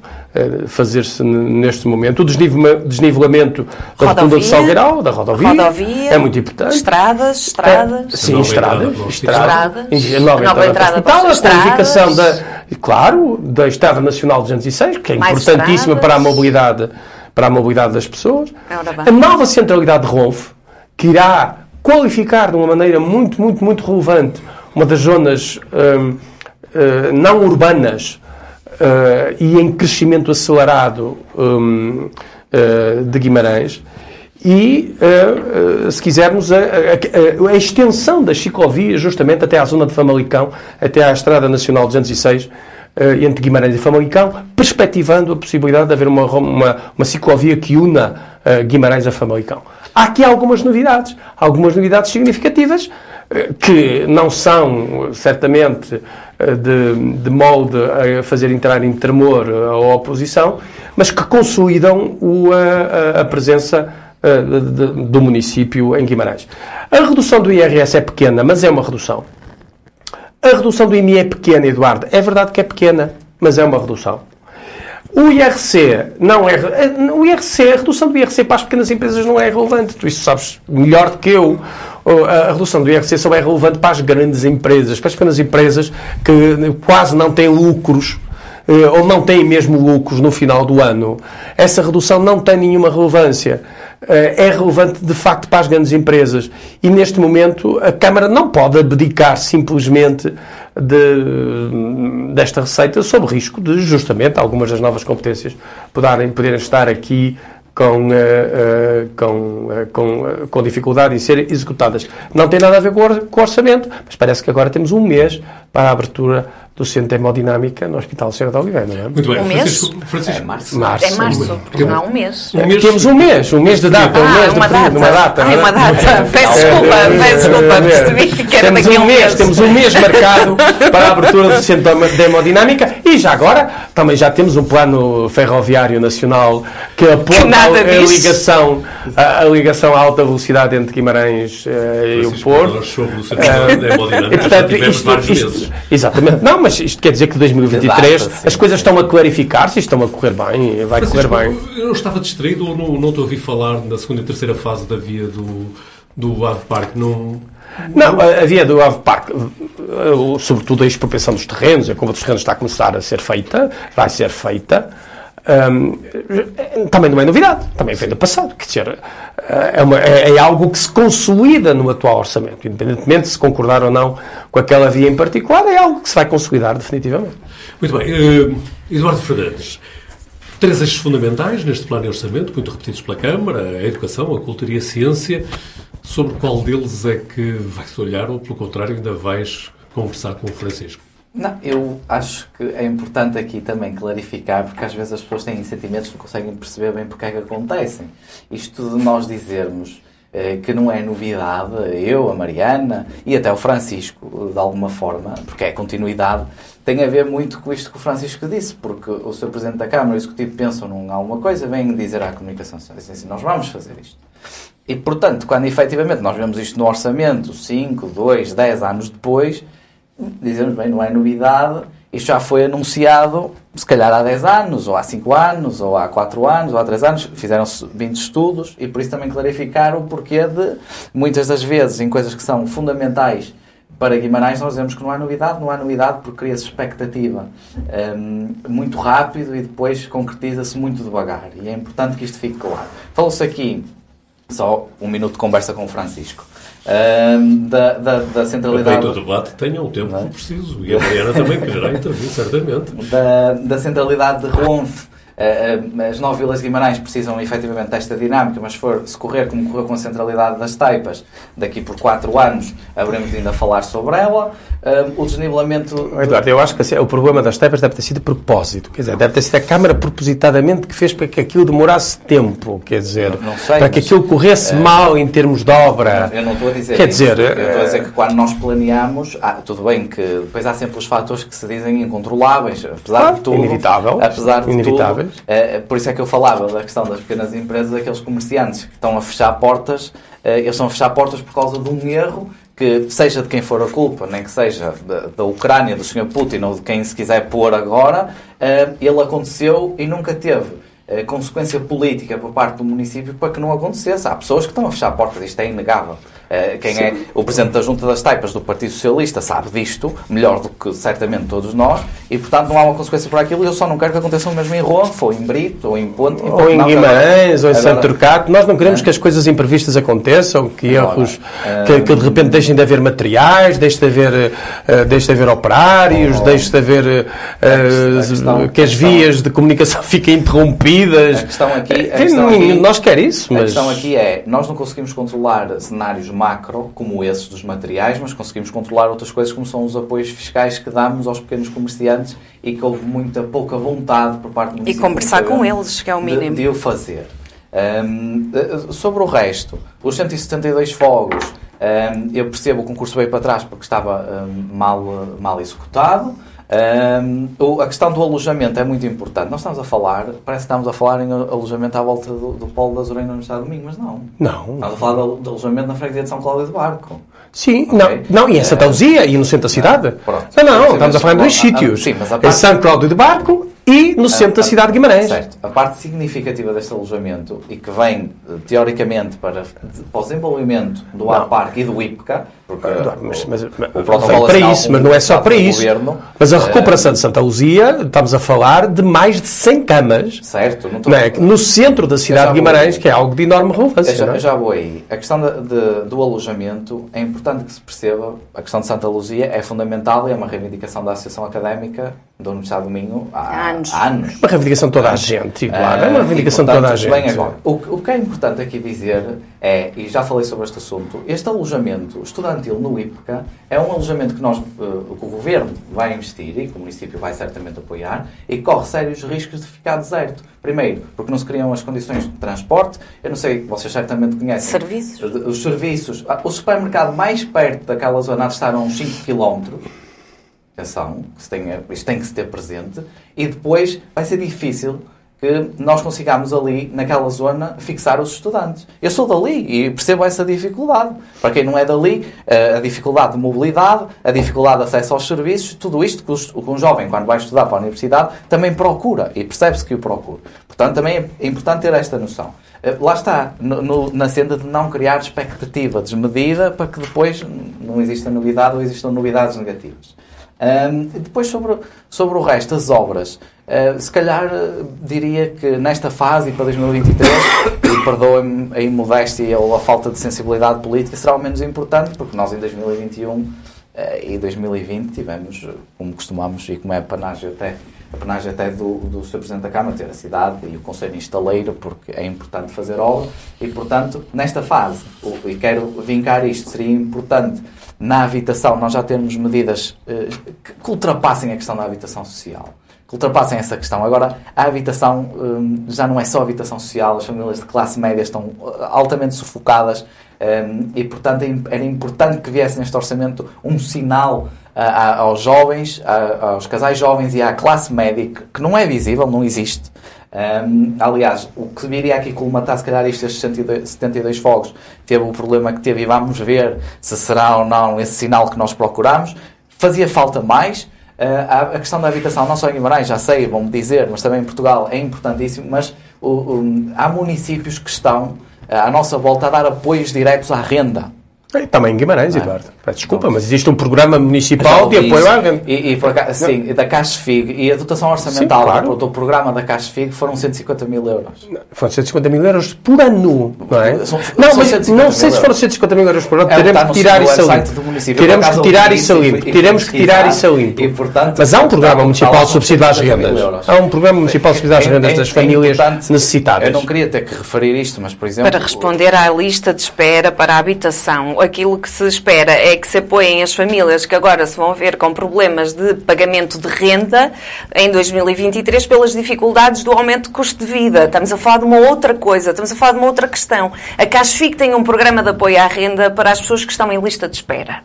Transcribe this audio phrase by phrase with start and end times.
[0.67, 2.21] fazer-se n- neste momento.
[2.21, 3.67] O desnivela- desnivelamento
[3.99, 4.45] da rotunda de.
[4.45, 6.75] Salgueiral, da rodovia, Rodovia, é muito importante.
[6.75, 8.13] Estradas, estradas.
[8.13, 9.85] É, sim, estradas, Estradas.
[10.15, 12.39] a nova, nova entrada, entrada para hospital, a qualificação da,
[12.79, 16.01] claro, da Estrada Nacional 206, que é Mais importantíssima estradas.
[16.01, 16.89] para a mobilidade,
[17.35, 18.49] para a mobilidade das pessoas.
[18.49, 19.05] Bem.
[19.07, 20.51] A nova centralidade de Ronf,
[20.95, 24.41] que irá qualificar de uma maneira muito, muito, muito relevante
[24.73, 26.15] uma das zonas hum,
[26.73, 28.21] eh, não urbanas
[28.81, 32.09] eh, e em crescimento acelerado hum,
[32.51, 33.81] eh, de Guimarães.
[34.43, 39.93] E, eh, se quisermos, a, a- a- extensão das ciclovias, justamente até à zona de
[39.93, 42.49] Famalicão, até à Estrada Nacional 206,
[42.95, 47.77] eh, entre Guimarães e Famalicão, perspectivando a possibilidade de haver uma, uma, uma ciclovia que
[47.77, 49.61] una eh, Guimarães a Famalicão.
[49.93, 52.89] Há aqui algumas novidades, algumas novidades significativas,
[53.29, 56.01] eh, que não são, certamente,
[56.55, 57.77] de, de molde
[58.19, 60.59] a fazer entrar em tremor eh, a oposição,
[60.95, 63.93] mas que consolidam o, a, a- a presença
[64.23, 66.47] eh, de- do município em Guimarães.
[66.89, 69.23] A redução do IRS é pequena, mas é uma redução.
[70.41, 72.07] A redução do IMI é pequena, Eduardo.
[72.11, 74.21] É verdade que é pequena, mas é uma redução.
[75.13, 76.55] O IRC não é.
[77.13, 79.93] O IRC, a redução do IRC para as pequenas empresas não é relevante.
[79.95, 81.59] Tu isso sabes melhor do que eu.
[82.05, 85.91] A redução do IRC só é relevante para as grandes empresas, para as pequenas empresas
[86.23, 86.33] que
[86.85, 88.17] quase não têm lucros
[88.67, 91.17] eh, ou não têm mesmo lucros no final do ano.
[91.57, 93.61] Essa redução não tem nenhuma relevância.
[94.07, 96.49] Eh, É relevante de facto para as grandes empresas.
[96.81, 100.33] E neste momento a Câmara não pode abdicar simplesmente
[100.75, 105.55] de- desta receita sob risco de justamente algumas das novas competências
[105.93, 107.37] poderem, poderem estar aqui
[107.73, 108.15] com, eh,
[108.53, 112.07] eh, com, eh, com, com dificuldade em serem executadas.
[112.33, 114.69] Não tem nada a ver com o or- com o orçamento, mas parece que agora
[114.69, 118.87] temos um mês para a abertura do Centro de Hemodinâmica no Hospital Serra de Oliveira,
[118.87, 119.03] não é?
[119.09, 119.59] Muito bem, Um mês?
[119.61, 120.05] Francisco.
[120.05, 120.79] Francisco É março.
[120.79, 121.05] Março.
[121.05, 122.51] É março, porque não há um mês.
[122.55, 124.83] Um mês- Temos um mês, um mês de data, um Ah, mês de uma período,
[124.93, 124.97] data.
[124.97, 125.43] uma data.
[125.43, 125.57] Ai, é?
[125.57, 126.27] uma data.
[126.31, 129.35] Peço desculpa, peço desculpa, percebi que era temos daqui a um um mês, mês.
[129.35, 130.57] temos um mês marcado
[130.91, 135.27] para a abertura do Centro de Hemodinâmica e já agora também já temos um plano
[135.29, 136.63] ferroviário nacional
[136.95, 138.83] que aponta nada a, ligação
[139.15, 142.79] a, a ligação à alta velocidade entre Guimarães eh, e o Porto.
[143.77, 145.71] da hemodinâmica E, portanto, isto- vários isto- meses.
[145.89, 146.43] Exatamente.
[146.43, 148.47] Não, mas isto quer dizer que 2023 Data, sim.
[148.47, 151.57] as coisas estão a clarificar-se e estão a correr bem, vai correr bem.
[151.77, 154.95] eu estava distraído ou não, não te ouvi falar na segunda e terceira fase da
[154.95, 155.65] via do,
[156.15, 156.97] do Ave Parque?
[156.97, 157.41] Não,
[157.95, 162.13] Não, a a via do Ave Parque, eh, sobretudo a expropriação dos terrenos, a compra
[162.13, 164.89] dos terrenos está a começar a ser feita, vai ser feita.
[165.71, 165.97] Hum,
[166.91, 168.53] também não é novidade, também vem do passado.
[168.55, 168.99] Quer dizer,
[169.49, 173.39] eh, é, uma- é- é algo que se consolida no atual orçamento, independentemente de se
[173.39, 174.17] concordar ou não
[174.51, 177.35] com aquela via em particular, é algo que se vai consolidar definitivamente.
[177.81, 178.07] Muito bem.
[178.11, 178.51] eh,
[178.95, 179.79] Eduardo Fernandes,
[180.59, 184.71] três eixos fundamentais neste plano de orçamento, muito repetidos pela Câmara, a educação, a cultura
[184.73, 185.43] e a ciência.
[186.03, 190.51] Sobre qual deles é que vais olhar ou, pelo contrário, ainda vais conversar com o
[190.51, 191.01] Francisco?
[191.33, 195.63] Não, eu acho que é importante aqui também clarificar, porque às vezes as pessoas têm
[195.63, 198.07] sentimentos que não conseguem perceber bem porque é que acontecem.
[198.51, 200.01] Isto de nós dizermos
[200.33, 201.73] eh, que não é novidade,
[202.05, 206.45] eu, a Mariana e até o Francisco, de alguma forma, porque é continuidade,
[206.83, 209.47] tem a ver muito com isto que o Francisco disse, porque o Sr.
[209.47, 212.97] Presidente da Câmara e o Executivo pensam em alguma coisa, vêm dizer à comunicação social,
[212.97, 214.17] assim, nós vamos fazer isto.
[214.87, 219.63] E, portanto, quando efetivamente nós vemos isto no orçamento, 5, 2, 10 anos depois,
[220.41, 224.97] dizemos, bem, não é novidade, isto já foi anunciado, se calhar há 10 anos, ou
[224.97, 228.87] há 5 anos, ou há 4 anos, ou há 3 anos, fizeram-se 20 estudos, e
[228.87, 230.75] por isso também clarificar o porquê de,
[231.13, 233.53] muitas das vezes, em coisas que são fundamentais
[233.97, 237.47] para Guimarães, nós dizemos que não há novidade, não há novidade porque cria-se expectativa
[238.17, 241.49] hum, muito rápido e depois concretiza-se muito devagar.
[241.55, 242.87] E é importante que isto fique claro.
[243.13, 243.85] Falou-se aqui,
[244.51, 246.45] só um minuto de conversa com o Francisco,
[247.69, 250.25] da, da, da centralidade o debate tenha o tempo é?
[250.25, 250.83] preciso.
[250.83, 252.91] E a Mariana também quererá intervir, certamente.
[253.05, 255.11] da, da centralidade de Ronf
[255.41, 259.47] uh, as nove vilas de Guimarães precisam efetivamente desta dinâmica, mas se, for, se correr
[259.47, 261.23] como correu com a centralidade das taipas,
[261.55, 264.53] daqui por quatro anos haveremos ainda a falar sobre ela.
[264.83, 266.11] Uh, o desnivelamento.
[266.19, 268.89] Eduardo, eu acho que assim, o problema das taipas deve ter sido de propósito.
[268.89, 272.81] Quer dizer, deve ter sido a Câmara propositadamente que fez para que aquilo demorasse tempo.
[272.83, 276.31] Quer dizer, não, não sei, para que aquilo corresse mal em termos de obra.
[276.33, 277.19] Eu não estou a dizer Quer isso.
[277.19, 280.73] dizer, eu estou a dizer que quando nós planeamos, ah, tudo bem que depois há
[280.73, 283.57] sempre os fatores que se dizem incontroláveis, apesar Claro, de tudo.
[283.57, 284.19] inevitável.
[284.19, 285.29] Apesar de Inevitáveis.
[285.31, 285.43] tudo.
[285.47, 288.93] eh, por isso é que eu falava da questão das pequenas empresas, aqueles comerciantes que
[288.95, 290.11] estão a fechar portas,
[290.43, 292.49] eh, eles estão a fechar portas por causa de um erro
[292.81, 294.95] que, seja de quem for a culpa, nem que seja
[295.37, 296.25] da, Ucrânia, do Sr.
[296.25, 301.21] Putin ou de quem se quiser pôr agora, eh, ele aconteceu e nunca teve eh,
[301.21, 304.27] consequência política por parte do município para que não acontecesse.
[304.27, 306.17] Há pessoas que estão a fechar portas, isto é inegável.
[306.53, 310.59] Eh, Quem é o Presidente da Junta das Taipas do Partido Socialista sabe disto, melhor
[310.59, 313.63] do que certamente todos nós, e portanto não há uma consequência para aquilo.
[313.63, 316.07] Eu só não quero que aconteça o mesmo em Ronfo, ou em Brito, ou em
[316.07, 316.41] Ponte.
[316.43, 318.51] Ou em Guimarães, ou em Santo Turcato.
[318.51, 321.39] Nós não queremos que as coisas imprevistas aconteçam, que Agora, erros,
[321.87, 324.51] que, que de repente deixem de haver materiais, deixe de haver,
[325.07, 326.43] deixe de haver operários, Oh.
[326.43, 327.27] deixe de haver
[327.61, 331.39] eh, A questão- que as a questão- vias de comunicação fiquem interrompidas.
[331.39, 334.67] A questão aqui- a questão aqui- nós quer isso, A mas questão aqui é, nós
[334.67, 339.63] não conseguimos controlar cenários macro, como esses dos materiais, mas conseguimos controlar outras coisas, como
[339.63, 344.39] são os apoios fiscais que damos aos pequenos comerciantes e que houve muita pouca vontade
[344.39, 346.55] por parte do E conversar com eles, que é o de- mínimo.
[346.55, 347.27] De, o fazer.
[348.03, 353.39] Hum, eh, sobre o resto, os 172 fogos, hum, eu percebo o concurso veio para
[353.39, 356.35] trás porque estava hum, mal, mal executado.
[357.59, 359.49] O- a questão do alojamento é muito importante.
[359.49, 362.67] Nós estamos a falar, parece que estamos a falar em alojamento à volta do, do
[362.67, 364.21] Polo da Zorena no Estado de Domingo, mas não.
[364.39, 364.61] não.
[364.75, 367.19] Estamos a falar de, de alojamento na freguesia de São Cláudio de Barco.
[367.51, 367.97] Sim, Ok.
[368.29, 370.11] não, não, e em Santa Luzia e no centro da cidade.
[370.23, 370.45] Pronto.
[370.55, 372.01] Não, não, estamos a falar em dois ah, sítios.
[372.03, 374.67] sim, mas a Em parte- São Cláudio de Barco e no centro da A- a-
[374.67, 375.27] cidade de Guimarães.
[375.27, 375.57] Certo.
[375.61, 378.31] A parte significativa deste alojamento e que vem,
[378.67, 379.63] teoricamente, para,
[380.11, 381.31] para o desenvolvimento do Não.
[381.33, 382.87] APARC e do IPCA, porque
[383.21, 385.79] mas, mas, mas, o protocolo para isso, mas não é só o para isso.
[385.79, 389.83] Governo, Mas a eh, recuperação de Santa Luzia, estamos a falar de mais de 100
[389.83, 391.29] camas Certo, não é?
[391.37, 394.15] no centro da Eu cidade de Guimarães, que é algo de enorme Eu relevância.
[394.15, 394.35] já, não é?
[394.37, 395.03] eu já vou aí.
[395.09, 398.35] A questão de- de- do alojamento é importante que se perceba.
[398.53, 402.49] A questão de Santa Luzia é fundamental e é uma reivindicação da Associação Académica da
[402.51, 403.93] Universidade do Minho há, Há anos.
[403.93, 404.35] há anos.
[404.37, 406.03] Uma reivindicação de toda a gente, Eduardo.
[406.05, 407.11] É uma Ah, reivindicação de toda a gente.
[407.11, 409.23] bem agora, o, que- o que é importante aqui dizer
[409.61, 414.33] é, e já falei sobre este assunto, este alojamento estudantil no IPCA é um alojamento
[414.33, 418.27] que, nós, eh, que o Governo vai investir e que o município vai certamente apoiar
[418.49, 420.43] e corre sérios riscos de ficar deserto.
[420.61, 422.99] Primeiro, porque não se criam as condições de transporte.
[423.23, 424.69] Eu não sei, vocês certamente conhecem.
[424.79, 425.31] Serviços.
[425.31, 426.23] de- Os serviços.
[426.29, 429.79] Ah, O supermercado mais perto daquela zona há de estar a uns 5 km.
[431.35, 433.01] Que se tenha, isto tem que se ter presente.
[433.37, 435.01] E depois vai ser difícil
[435.39, 438.87] que nós consigamos ali, naquela zona, fixar os estudantes.
[439.01, 441.15] Eu sou dali e percebo essa dificuldade.
[441.41, 445.25] Para quem não é dali, eh, a dificuldade de mobilidade, a dificuldade de acesso aos
[445.27, 449.43] serviços, tudo isto que um jovem, quando vai estudar para a universidade, também procura e
[449.43, 450.41] percebe-se que o procura.
[450.67, 452.53] Portanto, também é importante ter esta noção.
[452.83, 457.43] Eh, Lá está, no- no- na senda de não criar expectativa desmedida para que depois
[457.79, 460.15] não exista novidade ou existam novidades negativas.
[460.61, 461.75] Ahm, depois, sobre,
[462.07, 463.39] sobre o resto, as obras.
[463.67, 467.29] Ah, se calhar ah, diria que nesta fase e para 2023,
[467.83, 472.37] e perdoem-me a imodéstia ou a falta de sensibilidade política, será o menos importante, porque
[472.37, 473.51] nós em 2021
[473.95, 477.77] ah, e 2020 tivemos, ah, como costumamos e como é a panagem até,
[478.13, 479.39] a panagem até do, do Sr.
[479.39, 483.29] Presidente da Câmara, ter a cidade e o Conselho Instaleiro, porque é importante fazer obra,
[483.59, 485.03] e portanto, nesta fase,
[485.43, 487.63] e quero vincar isto, seria importante
[488.01, 490.27] na habitação nós já termos medidas eh,
[490.83, 492.69] que ultrapassem a questão da habitação social.
[493.07, 494.03] Que ultrapassem essa questão.
[494.05, 498.21] Agora, a habitação hum, já não é só habitação social, as famílias de classe média
[498.21, 500.03] estão eh, altamente sufocadas
[500.41, 506.01] hum, e, portanto, é era importante que viesse neste orçamento um sinal a- aos jovens,
[506.41, 509.91] aos casais jovens e à classe média, que não é visível, não existe.
[510.33, 514.73] Hum, aliás, o que viria aqui colmatar, se calhar, estes 72, 72 fogos,
[515.05, 518.57] teve o problema que teve, e vamos ver se será ou não esse sinal que
[518.57, 519.35] nós procuramos.
[519.69, 520.83] Fazia falta mais.
[521.19, 524.39] Uh, a, questão da habitação, não só em Guimarães, já sei, vão-me dizer, mas também
[524.41, 529.45] em Portugal é importantíssimo, mas o- o- há municípios que estão uh, à nossa volta
[529.47, 531.11] a dar apoios diretos à renda.
[531.53, 532.65] É, também em Guimarães, Eduardo.
[532.83, 535.61] Peço desculpa, mas existe um programa municipal de apoio à renda.
[535.67, 538.89] E, e por acaso, sim, da Caixa FIG e a dotação orçamental Sim, claro.
[538.89, 541.47] do, do programa da Caixa FIG foram 150 mil euros.
[541.73, 543.97] Foram 150 mil euros por ano, não é?
[544.05, 546.49] São- não, são mas 150 não sei se foram 150 mil euros por ano.
[546.51, 547.69] É Teremos que tirar isso a limpo.
[547.71, 548.21] do município.
[548.23, 549.45] Teremos que tirar isso a limpo.
[549.51, 550.81] Teremos que tirar isso a limpo.
[551.37, 553.69] Mas há um programa municipal de subsídio às 150 mil rendas.
[553.69, 555.77] Há um programa municipal de subsídio às É- rendas é- das é famílias
[556.09, 556.67] necessitadas.
[556.67, 558.49] Eu não queria ter que referir isto, mas, por exemplo...
[558.49, 562.87] Para responder à lista de espera para a habitação, aquilo que se espera é que
[562.87, 567.31] se apoiem as famílias que agora se vão ver com problemas de pagamento de renda
[567.75, 571.05] em 2023 pelas dificuldades do aumento de custo de vida.
[571.05, 573.71] Estamos a falar de uma outra coisa, estamos a falar de uma outra questão.
[573.97, 576.99] A CASFIC tem um programa de apoio à renda para as pessoas que estão em
[576.99, 577.83] lista de espera,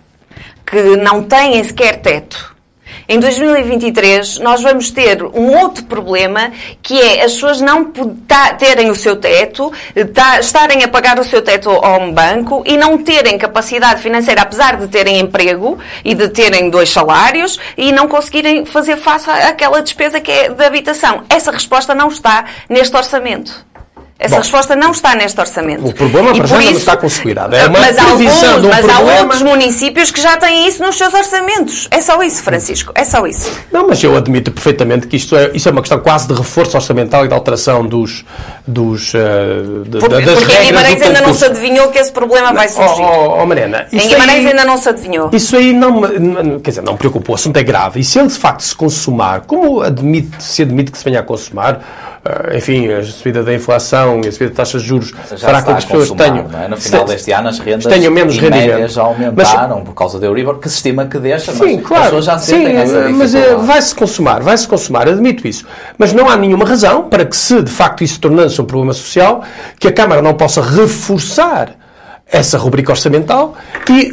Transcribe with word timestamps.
que 0.67 0.97
não 0.97 1.23
têm 1.23 1.63
sequer 1.63 2.01
teto. 2.01 2.56
Em 3.09 3.21
2023, 3.21 4.39
nós 4.41 4.61
vamos 4.63 4.91
ter 4.91 5.23
um 5.23 5.57
outro 5.57 5.85
problema, 5.85 6.51
que 6.83 7.01
é 7.01 7.23
as 7.25 7.35
pessoas 7.35 7.61
não 7.61 7.85
ta- 8.27 8.55
terem 8.55 8.91
o 8.91 8.97
seu 8.97 9.15
teto, 9.15 9.73
ta- 10.13 10.41
estarem 10.41 10.83
a 10.83 10.89
pagar 10.89 11.19
o 11.21 11.25
seu 11.25 11.41
teto 11.41 11.71
a 11.71 11.97
um 11.99 12.13
banco 12.13 12.65
e 12.67 12.77
não 12.77 12.99
terem 12.99 13.39
capacidade 13.39 14.03
financeira, 14.03 14.43
apesar 14.43 14.77
de 14.77 14.89
terem 14.89 15.21
emprego 15.21 15.79
e 16.05 16.15
de 16.15 16.29
terem 16.29 16.69
dois 16.69 16.91
salários, 16.91 17.61
e 17.77 17.93
não 17.93 18.09
conseguirem 18.09 18.67
fazer 18.67 18.97
face 18.97 19.31
àquela 19.31 19.81
despesa 19.81 20.21
que 20.21 20.33
é 20.33 20.49
da 20.49 20.67
habitação. 20.67 21.23
Essa 21.29 21.53
resposta 21.53 21.95
não 21.95 22.09
está 22.09 22.45
neste 22.69 22.97
orçamento. 22.97 23.65
Essa 24.19 24.37
Bom, 24.37 24.41
resposta 24.41 24.75
não 24.75 24.93
está 24.93 25.15
neste 25.15 25.39
orçamento. 25.39 25.87
o 25.87 25.93
problema, 25.93 26.29
para 26.35 26.47
já, 26.47 26.55
por 26.57 26.63
não 26.65 26.71
isso- 26.71 26.79
está 26.79 26.97
consolidado. 26.97 27.55
É 27.55 27.67
uma 27.67 27.79
mas 27.81 27.99
há 27.99 28.03
alguns- 28.05 28.23
um 28.43 28.69
mas 28.71 28.89
há 28.89 28.95
problema- 28.95 29.21
outros 29.21 29.43
municípios 29.43 30.11
que 30.11 30.23
já 30.23 30.39
têm 30.39 30.67
isso 30.67 30.83
nos 30.83 30.97
seus 30.97 31.13
orçamentos. 31.13 31.87
É 31.91 32.01
só 32.01 32.23
isso, 32.23 32.43
Francisco. 32.43 32.93
É 32.95 33.05
só 33.05 33.27
isso. 33.27 33.51
Não, 33.71 33.87
mas 33.87 34.03
eu 34.03 34.17
admito 34.17 34.51
perfeitamente 34.51 35.07
que 35.07 35.17
isto 35.17 35.37
é, 35.37 35.51
isso 35.53 35.69
é 35.69 35.73
uma 35.73 35.83
questão 35.83 35.99
quase 35.99 36.27
de 36.29 36.33
reforço 36.33 36.79
orçamental 36.79 37.27
e 37.27 37.29
de 37.29 37.35
alteração 37.35 37.85
dos, 37.85 38.25
dos, 38.67 39.13
eh, 39.15 39.19
de- 39.87 39.99
Por- 39.99 40.09
das 40.09 40.23
porque 40.25 40.45
regras 40.47 40.63
em 40.63 40.67
Guimarães 40.69 41.03
ainda 41.03 41.21
não 41.21 41.35
se 41.35 41.45
adivinhou 41.45 41.89
que 41.91 41.99
esse 41.99 42.11
problema 42.13 42.55
vai 42.55 42.67
Oh, 42.69 42.71
surgir. 42.71 43.03
oh, 43.03 43.39
oh, 43.43 43.47
Mariana, 43.47 43.87
em 43.93 43.99
isso 43.99 44.09
Guimarães 44.09 44.39
aí- 44.39 44.47
ainda 44.49 44.65
não 44.65 44.79
se 44.79 44.89
adivinhou. 44.89 45.29
Isso 45.31 45.55
aí 45.57 45.75
não, 45.75 46.01
quer 46.61 46.71
dizer, 46.71 46.83
não 46.83 46.95
me 46.95 46.99
preocupa, 46.99 47.33
o 47.33 47.35
assunto 47.35 47.59
é 47.59 47.63
grave. 47.63 48.01
E 48.01 48.05
se 48.05 48.19
ele 48.19 48.29
de 48.29 48.39
facto 48.39 48.63
se 48.63 48.75
consumar, 48.75 49.43
como 49.43 49.83
admite, 49.83 50.43
se 50.43 50.63
admite 50.63 50.91
que 50.91 50.97
se 50.97 51.05
venha 51.05 51.21
a 51.21 51.23
consumar, 51.23 51.81
eh, 52.25 52.57
enfim, 52.57 52.91
a 52.91 53.03
subida 53.05 53.43
da 53.43 53.53
inflação 53.53 54.06
e 54.25 54.29
a 54.29 54.33
subida 54.33 54.51
da 54.51 54.57
taxa 54.57 54.79
de 54.79 54.85
juros 54.85 55.13
fará 55.39 55.63
com 55.63 55.73
que 55.73 55.79
as 55.79 55.85
pessoas 55.85 56.11
tenham. 56.13 56.47
é? 56.63 56.69
No 56.69 56.77
final 56.77 57.07
se- 57.07 57.13
deste 57.15 57.33
ano 57.33 57.49
as 57.49 57.59
rendas 57.59 57.87
tenham 57.87 58.13
menos 58.13 58.39
rendimento. 58.39 58.89
já 58.89 59.03
aumentaram 59.03 59.83
por 59.85 59.95
causa 59.95 60.19
da 60.19 60.27
Euribor, 60.27 60.59
que 60.59 60.69
se 60.69 60.77
estima 60.77 61.07
que 61.07 61.19
deixa, 61.19 61.53
mas 61.53 61.69
Sim, 61.71 61.79
as 61.79 61.87
claro. 61.87 62.05
pessoas 62.05 62.25
já 62.25 62.39
Sim, 62.39 62.53
sentem 62.57 62.77
essa 62.77 63.09
mas 63.11 63.35
eh, 63.35 63.39
dificuldade. 63.39 63.67
vai-se 63.67 63.95
consumar, 63.95 64.43
vai-se 64.43 64.69
consumar, 64.69 65.09
admito 65.09 65.47
isso. 65.49 65.65
Mas 65.99 66.13
não 66.13 66.29
há 66.31 66.37
nenhuma 66.37 66.65
razão 66.65 67.05
para 67.09 67.25
que, 67.25 67.37
se 67.37 67.61
de 67.63 67.71
facto 67.71 68.03
isso 68.05 68.21
tornando-se 68.21 68.61
um 68.61 68.65
problema 68.65 68.93
social, 68.93 69.43
que 69.79 69.89
a 69.89 69.93
Câmara 69.93 70.23
não 70.23 70.35
possa 70.35 70.61
reforçar 70.63 71.71
essa 72.31 72.59
rubrica 72.59 72.91
orçamental 72.91 73.55
e, 73.89 74.11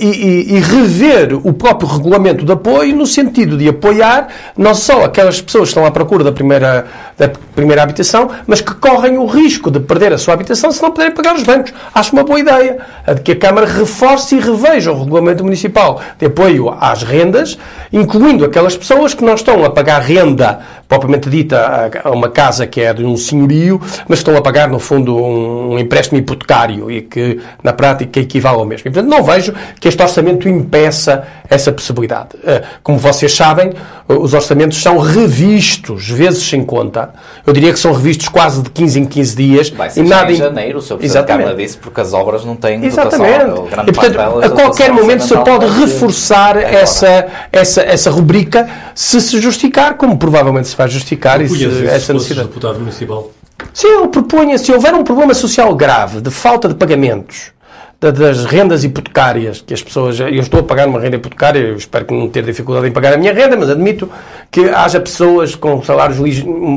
e- 0.00 0.54
e 0.56 0.60
rever 0.60 1.34
o 1.44 1.52
próprio 1.52 1.88
regulamento 1.88 2.44
de 2.44 2.52
apoio 2.52 2.94
no 2.94 3.04
sentido 3.06 3.58
de 3.58 3.68
apoiar 3.68 4.28
não 4.56 4.72
só 4.72 5.04
aquelas 5.04 5.40
pessoas 5.40 5.64
que 5.64 5.68
estão 5.70 5.84
à 5.84 5.90
procura 5.90 6.22
da 6.22 6.30
primeira, 6.30 6.86
da 7.18 7.28
primeira 7.56 7.82
habitação, 7.82 8.30
mas 8.46 8.60
que 8.60 8.72
correm 8.74 9.18
o 9.18 9.26
risco 9.26 9.68
de 9.70 9.80
perder 9.80 10.12
a 10.12 10.18
sua 10.18 10.34
habitação 10.34 10.70
se 10.70 10.80
não 10.80 10.92
puderem 10.92 11.12
pagar 11.12 11.34
os 11.34 11.42
bancos. 11.42 11.72
Acho 11.92 12.12
uma 12.12 12.22
boa 12.22 12.38
ideia 12.38 12.78
a 13.04 13.14
de 13.14 13.22
que 13.22 13.32
a 13.32 13.36
Câmara 13.36 13.66
reforce 13.66 14.36
e 14.36 14.40
reveja 14.40 14.92
o 14.92 14.98
regulamento 15.00 15.42
municipal 15.42 16.00
de 16.20 16.26
apoio 16.26 16.72
às 16.80 17.02
rendas, 17.02 17.58
incluindo 17.92 18.44
aquelas 18.44 18.76
pessoas 18.76 19.12
que 19.12 19.24
não 19.24 19.34
estão 19.34 19.64
a 19.64 19.70
pagar 19.70 20.00
renda 20.02 20.60
propriamente 20.88 21.28
dita 21.28 21.90
a- 22.04 22.10
uma 22.10 22.28
casa 22.28 22.66
que 22.66 22.80
é 22.80 22.92
de 22.94 23.04
um 23.04 23.16
senhorio, 23.16 23.80
mas 24.08 24.20
estão 24.20 24.36
a 24.36 24.40
pagar, 24.40 24.68
no 24.68 24.78
fundo, 24.78 25.16
um, 25.16 25.78
empréstimo 25.78 26.18
hipotecário 26.18 26.90
e 26.90 27.02
que, 27.02 27.40
na 27.62 27.72
prática, 27.72 28.20
equivale 28.20 28.58
ao 28.58 28.64
mesmo. 28.64 28.88
E, 28.88 28.90
portanto, 28.92 29.10
não 29.10 29.22
vejo 29.24 29.52
que 29.80 29.88
este 29.88 30.00
orçamento 30.02 30.48
impeça 30.48 31.24
essa 31.48 31.70
possibilidade. 31.72 32.30
Eh, 32.44 32.62
Como 32.82 32.98
vocês 32.98 33.34
sabem, 33.34 33.72
os 34.08 34.32
orçamentos 34.34 34.80
são 34.80 34.98
revistos, 34.98 36.08
vezes 36.08 36.42
sem 36.48 36.64
conta. 36.64 37.10
Eu 37.46 37.52
diria 37.52 37.72
que 37.72 37.78
são 37.78 37.92
revistos 37.92 38.28
quase 38.28 38.62
de 38.62 38.70
15 38.70 39.00
em 39.00 39.04
15 39.04 39.36
dias. 39.36 39.70
Vai 39.70 39.88
e 39.88 39.90
ser 39.90 40.02
nada 40.04 40.26
já 40.26 40.32
em 40.32 40.36
janeiro, 40.36 40.78
o 40.78 40.82
Sr. 40.82 40.96
Presidente. 40.96 41.26
Câmara 41.26 41.54
disse, 41.54 41.76
porque 41.78 42.00
as 42.00 42.12
obras 42.12 42.44
não 42.44 42.54
têm 42.56 42.84
Exatamente. 42.84 43.44
dotação. 43.44 43.66
grande 43.66 43.90
E, 43.90 43.92
portanto, 43.92 44.20
a 44.44 44.50
qualquer 44.50 44.92
momento 44.92 45.24
se 45.24 45.34
orçamental 45.34 45.58
pode 45.60 45.80
reforçar 45.80 46.56
essa, 46.56 47.26
essa, 47.52 47.82
essa 47.82 48.10
rubrica 48.10 48.68
se 48.94 49.20
se 49.20 49.40
justificar, 49.40 49.94
como 49.94 50.16
provavelmente 50.16 50.68
se 50.68 50.75
vai 50.76 50.88
justificar 50.88 51.40
essa 51.40 52.12
necessidade. 52.12 52.48
deputado 52.48 52.78
municipal. 52.78 53.30
Sim, 53.72 53.88
ele 53.88 54.08
propunha, 54.08 54.58
se 54.58 54.72
houver 54.72 54.94
um 54.94 55.02
problema 55.04 55.34
social 55.34 55.74
grave 55.74 56.20
de 56.20 56.30
falta 56.30 56.68
de 56.68 56.74
pagamentos 56.74 57.52
da- 57.98 58.10
das 58.10 58.44
rendas 58.44 58.84
hipotecárias, 58.84 59.62
que 59.66 59.72
as 59.72 59.82
pessoas. 59.82 60.20
Eu 60.20 60.28
estou 60.28 60.60
a 60.60 60.62
pagar 60.62 60.86
uma 60.86 61.00
renda 61.00 61.16
hipotecária, 61.16 61.60
eu 61.60 61.76
espero 61.76 62.04
que 62.04 62.12
não 62.12 62.28
ter 62.28 62.42
dificuldade 62.44 62.86
em 62.86 62.92
pagar 62.92 63.14
a 63.14 63.16
minha 63.16 63.32
renda, 63.32 63.56
mas 63.56 63.70
admito 63.70 64.10
que 64.50 64.68
haja 64.68 65.00
pessoas 65.00 65.54
com 65.54 65.82
salários. 65.82 66.18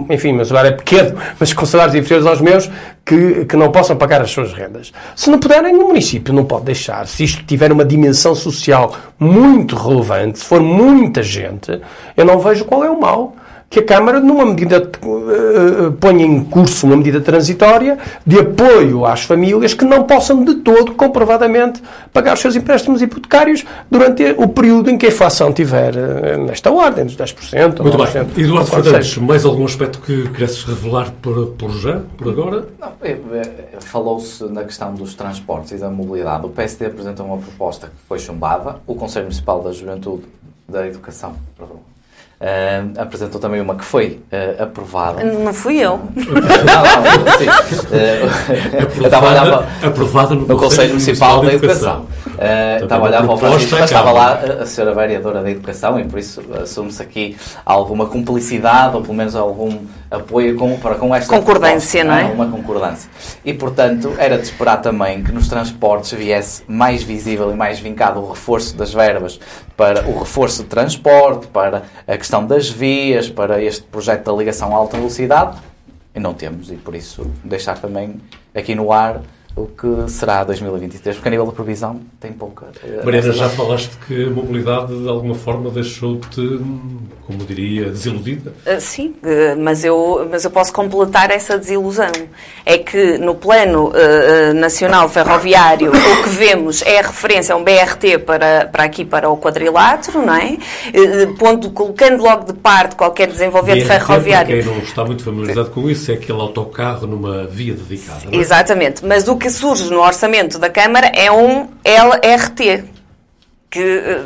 Enfim, 0.10 0.32
meu 0.34 0.46
salário 0.46 0.70
é 0.70 0.72
pequeno, 0.72 1.18
mas 1.38 1.52
com 1.52 1.66
salários 1.66 1.96
inferiores 1.96 2.26
aos 2.26 2.40
meus, 2.40 2.70
que, 3.06 3.44
que 3.46 3.58
não 3.58 3.70
possam 3.72 3.98
pagar 3.98 4.22
as 4.22 4.32
suas 4.32 4.54
rendas. 4.54 4.94
Se 5.16 5.30
não 5.30 5.40
puderem, 5.40 5.76
o 5.76 5.88
município 5.88 6.34
não 6.34 6.46
pode 6.46 6.64
deixar. 6.66 7.06
Se 7.08 7.26
isto 7.26 7.44
tiver 7.44 7.72
uma 7.74 7.84
dimensão 7.84 8.34
social 8.34 8.96
muito 9.20 9.76
relevante, 9.76 10.40
se 10.40 10.46
for 10.46 10.62
muita 10.62 11.22
gente, 11.22 11.82
eu 12.16 12.24
não 12.24 12.40
vejo 12.40 12.64
qual 12.64 12.86
é 12.86 12.90
o 12.90 13.00
mal 13.00 13.36
que 13.70 13.80
a 13.80 13.84
Câmara, 13.84 14.20
numa 14.20 14.46
medida, 14.46 14.78
eh, 14.78 15.92
ponha 16.00 16.26
em 16.26 16.44
curso 16.44 16.88
uma 16.88 16.98
medida 16.98 17.22
transitória 17.22 18.00
de 18.26 18.40
apoio 18.40 19.06
às 19.06 19.22
famílias 19.22 19.76
que 19.76 19.86
não 19.86 20.04
possam 20.04 20.44
de 20.44 20.56
todo, 20.56 20.94
comprovadamente, 20.94 21.82
pagar 22.12 22.34
os 22.34 22.40
seus 22.40 22.56
empréstimos 22.56 23.00
hipotecários 23.02 23.64
durante 23.90 24.24
o 24.38 24.48
período 24.48 24.90
em 24.90 24.98
que 24.98 25.06
a 25.06 25.10
inflação 25.10 25.50
estiver 25.50 25.96
eh, 25.96 26.38
nesta 26.38 26.72
ordem, 26.72 27.06
dos 27.06 27.16
10%. 27.16 27.78
ou 27.78 27.84
Muito 27.84 27.98
9%, 27.98 28.24
bem. 28.24 28.46
Eduardo 28.46 28.72
Fernandes, 28.72 29.18
mais 29.18 29.46
algum 29.46 29.66
aspecto 29.66 30.00
que 30.00 30.28
queresses 30.30 30.64
revelar 30.64 31.12
por, 31.22 31.50
por 31.50 31.72
já, 31.72 32.02
por 32.18 32.30
agora? 32.30 32.66
Não, 32.80 32.92
é, 33.04 33.12
é, 33.12 33.78
Falou-se 33.82 34.44
na 34.46 34.64
questão 34.64 34.96
dos 34.96 35.14
transportes 35.14 35.74
e 35.74 35.78
da 35.78 35.90
mobilidade. 35.90 36.46
O 36.46 36.50
PSD 36.50 36.88
apresentou 36.88 37.26
uma 37.26 37.38
proposta 37.38 37.88
que 37.88 38.08
foi 38.08 38.18
chumbada. 38.18 38.78
O 38.88 38.96
Conselho 38.96 39.26
Municipal 39.26 39.62
da 39.62 39.72
Juventude, 39.72 40.24
da 40.68 40.88
Educação, 40.88 41.36
perdão, 41.58 41.78
eh, 42.41 42.84
apresentou 42.97 43.39
também 43.39 43.60
uma 43.62 43.75
que 43.75 43.84
foi 43.84 44.19
eh, 44.32 44.56
aprovada. 44.60 45.23
Não 45.23 45.54
fui 45.54 45.78
eu. 45.78 45.99
Não, 46.15 46.34
não, 46.34 47.38
sim. 47.38 47.86
Eh, 47.91 48.21
eu 48.97 49.06
estava 49.06 49.28
a 49.28 49.32
olhar 49.32 49.45
para- 49.82 49.88
aprovada 49.89 50.36
no, 50.36 50.45
no 50.47 50.58
Conselho 50.58 50.89
Municipal 50.89 51.41
da 51.41 51.54
Educação. 51.54 52.06
Eh, 52.10 52.13
Portanto, 52.13 52.19
estava 52.39 52.93
a 52.93 52.95
é 52.95 52.97
uma 52.97 53.08
olhar 53.08 53.23
para 53.23 53.34
o 53.34 53.38
proposta 53.38 53.49
Francisco, 53.49 53.75
à 53.75 53.80
mas 53.80 53.91
estava 53.91 54.12
lá 54.12 54.28
a, 54.34 54.63
a 54.63 54.65
senhora 54.65 54.95
vereadora 54.95 55.43
da 55.43 55.52
Educação 55.52 55.99
e 55.99 56.06
por 56.06 56.19
isso 56.19 56.41
assume-se 56.62 57.02
aqui 57.02 57.38
alguma 57.65 58.06
cumplicidade 58.06 58.95
ou 58.95 59.02
pelo 59.02 59.13
menos 59.13 59.36
algum 59.36 59.78
apoio 60.10 60.56
com, 60.56 60.78
para 60.78 60.95
com 60.95 61.13
esta 61.13 61.36
Concordância, 61.36 62.04
proposta, 62.04 62.23
não 62.23 62.30
é? 62.30 62.34
Uma 62.34 62.47
concordância. 62.49 63.10
E 63.43 63.54
portanto 63.54 64.13
era 64.17 64.38
de 64.38 64.43
esperar 64.43 64.78
também 64.78 65.21
que 65.23 65.32
nos 65.32 65.47
transportes 65.47 66.13
viesse 66.13 66.63
mais 66.67 67.04
visível 67.04 67.52
e 67.52 67.56
mais 67.56 67.80
vincado 67.80 68.19
o 68.19 68.30
reforço 68.30 68.75
das 68.75 68.93
verbas 68.93 69.39
para 69.75 70.08
o 70.08 70.19
reforço 70.19 70.63
de 70.63 70.69
transporte, 70.69 71.47
para 71.47 71.84
a 72.08 72.17
questão 72.17 72.45
das 72.45 72.69
vias, 72.69 73.30
para 73.30 73.62
este 73.62 73.84
projeto 73.84 74.25
da 74.25 74.38
ligação 74.38 74.73
a 74.73 74.78
alta 74.78 74.97
velocidade. 74.97 75.58
E 76.13 76.19
não 76.19 76.34
temos, 76.34 76.71
e 76.71 76.75
por 76.75 76.95
isso 76.95 77.30
deixar 77.43 77.78
também 77.78 78.19
aqui 78.54 78.75
no 78.75 78.91
ar 78.91 79.21
o 79.60 79.67
que 79.67 80.10
será 80.10 80.43
2023, 80.43 81.17
porque 81.17 81.28
a 81.28 81.32
nível 81.32 81.48
de 81.48 81.54
previsão 81.54 82.00
tem 82.19 82.32
pouca. 82.32 82.67
eh, 82.84 83.02
Mariana, 83.04 83.34
já 83.34 83.50
falaste 83.50 83.91
que 84.08 84.26
a 84.26 84.30
mobilidade 84.30 84.95
de 84.95 85.10
alguma 85.10 85.36
forma 85.36 85.69
deixou-te, 85.69 86.60
como 87.28 87.39
diria, 87.45 87.89
desiludida? 87.89 88.54
Uh, 88.65 88.80
Sim, 88.80 89.15
uh, 89.22 89.60
mas 89.60 89.84
eu, 89.84 90.28
mas 90.32 90.45
eu 90.45 90.52
posso 90.52 90.72
completar 90.72 91.30
essa 91.30 91.58
desilusão. 91.58 92.12
É 92.65 92.78
que 92.78 93.17
no 93.17 93.36
plano 93.36 93.89
uh, 93.89 94.54
nacional 94.54 95.10
ferroviário 95.10 95.91
o 95.91 96.24
que 96.24 96.30
vemos 96.30 96.82
é 96.84 97.00
a 97.00 97.02
referência 97.02 97.54
a 97.54 97.58
um 97.58 97.63
BRT 97.63 98.19
para, 98.26 98.65
para 98.72 98.84
aqui, 98.84 99.04
para 99.04 99.30
o 99.30 99.38
quadrilátero, 99.38 100.26
não 100.26 100.36
é? 100.36 100.58
Ponto, 101.38 101.69
colocando 101.72 102.24
logo 102.24 102.45
de 102.45 102.54
parte 102.54 102.95
qualquer 102.95 103.28
desenvolvimento 103.28 103.86
BRT, 103.86 104.00
ferroviário. 104.00 104.56
Para 104.56 104.63
quem 104.63 104.74
não 104.74 104.80
está 104.84 105.04
muito 105.04 105.24
familiarizado 105.24 105.69
com 105.72 105.89
isso, 105.89 106.12
é 106.12 106.13
aquele 106.13 106.39
autocarro 106.39 107.06
numa 107.06 107.45
via 107.45 107.74
dedicada. 107.74 108.22
não 108.26 108.34
é? 108.34 108.38
Exatamente, 108.38 109.06
mas 109.06 109.28
o 109.28 109.36
que 109.36 109.49
surge 109.50 109.90
no 109.90 110.00
orçamento 110.00 110.58
da 110.60 110.70
Câmara 110.70 111.08
é 111.08 111.32
um 111.32 111.70
LRT, 111.84 112.84
que 113.70 113.80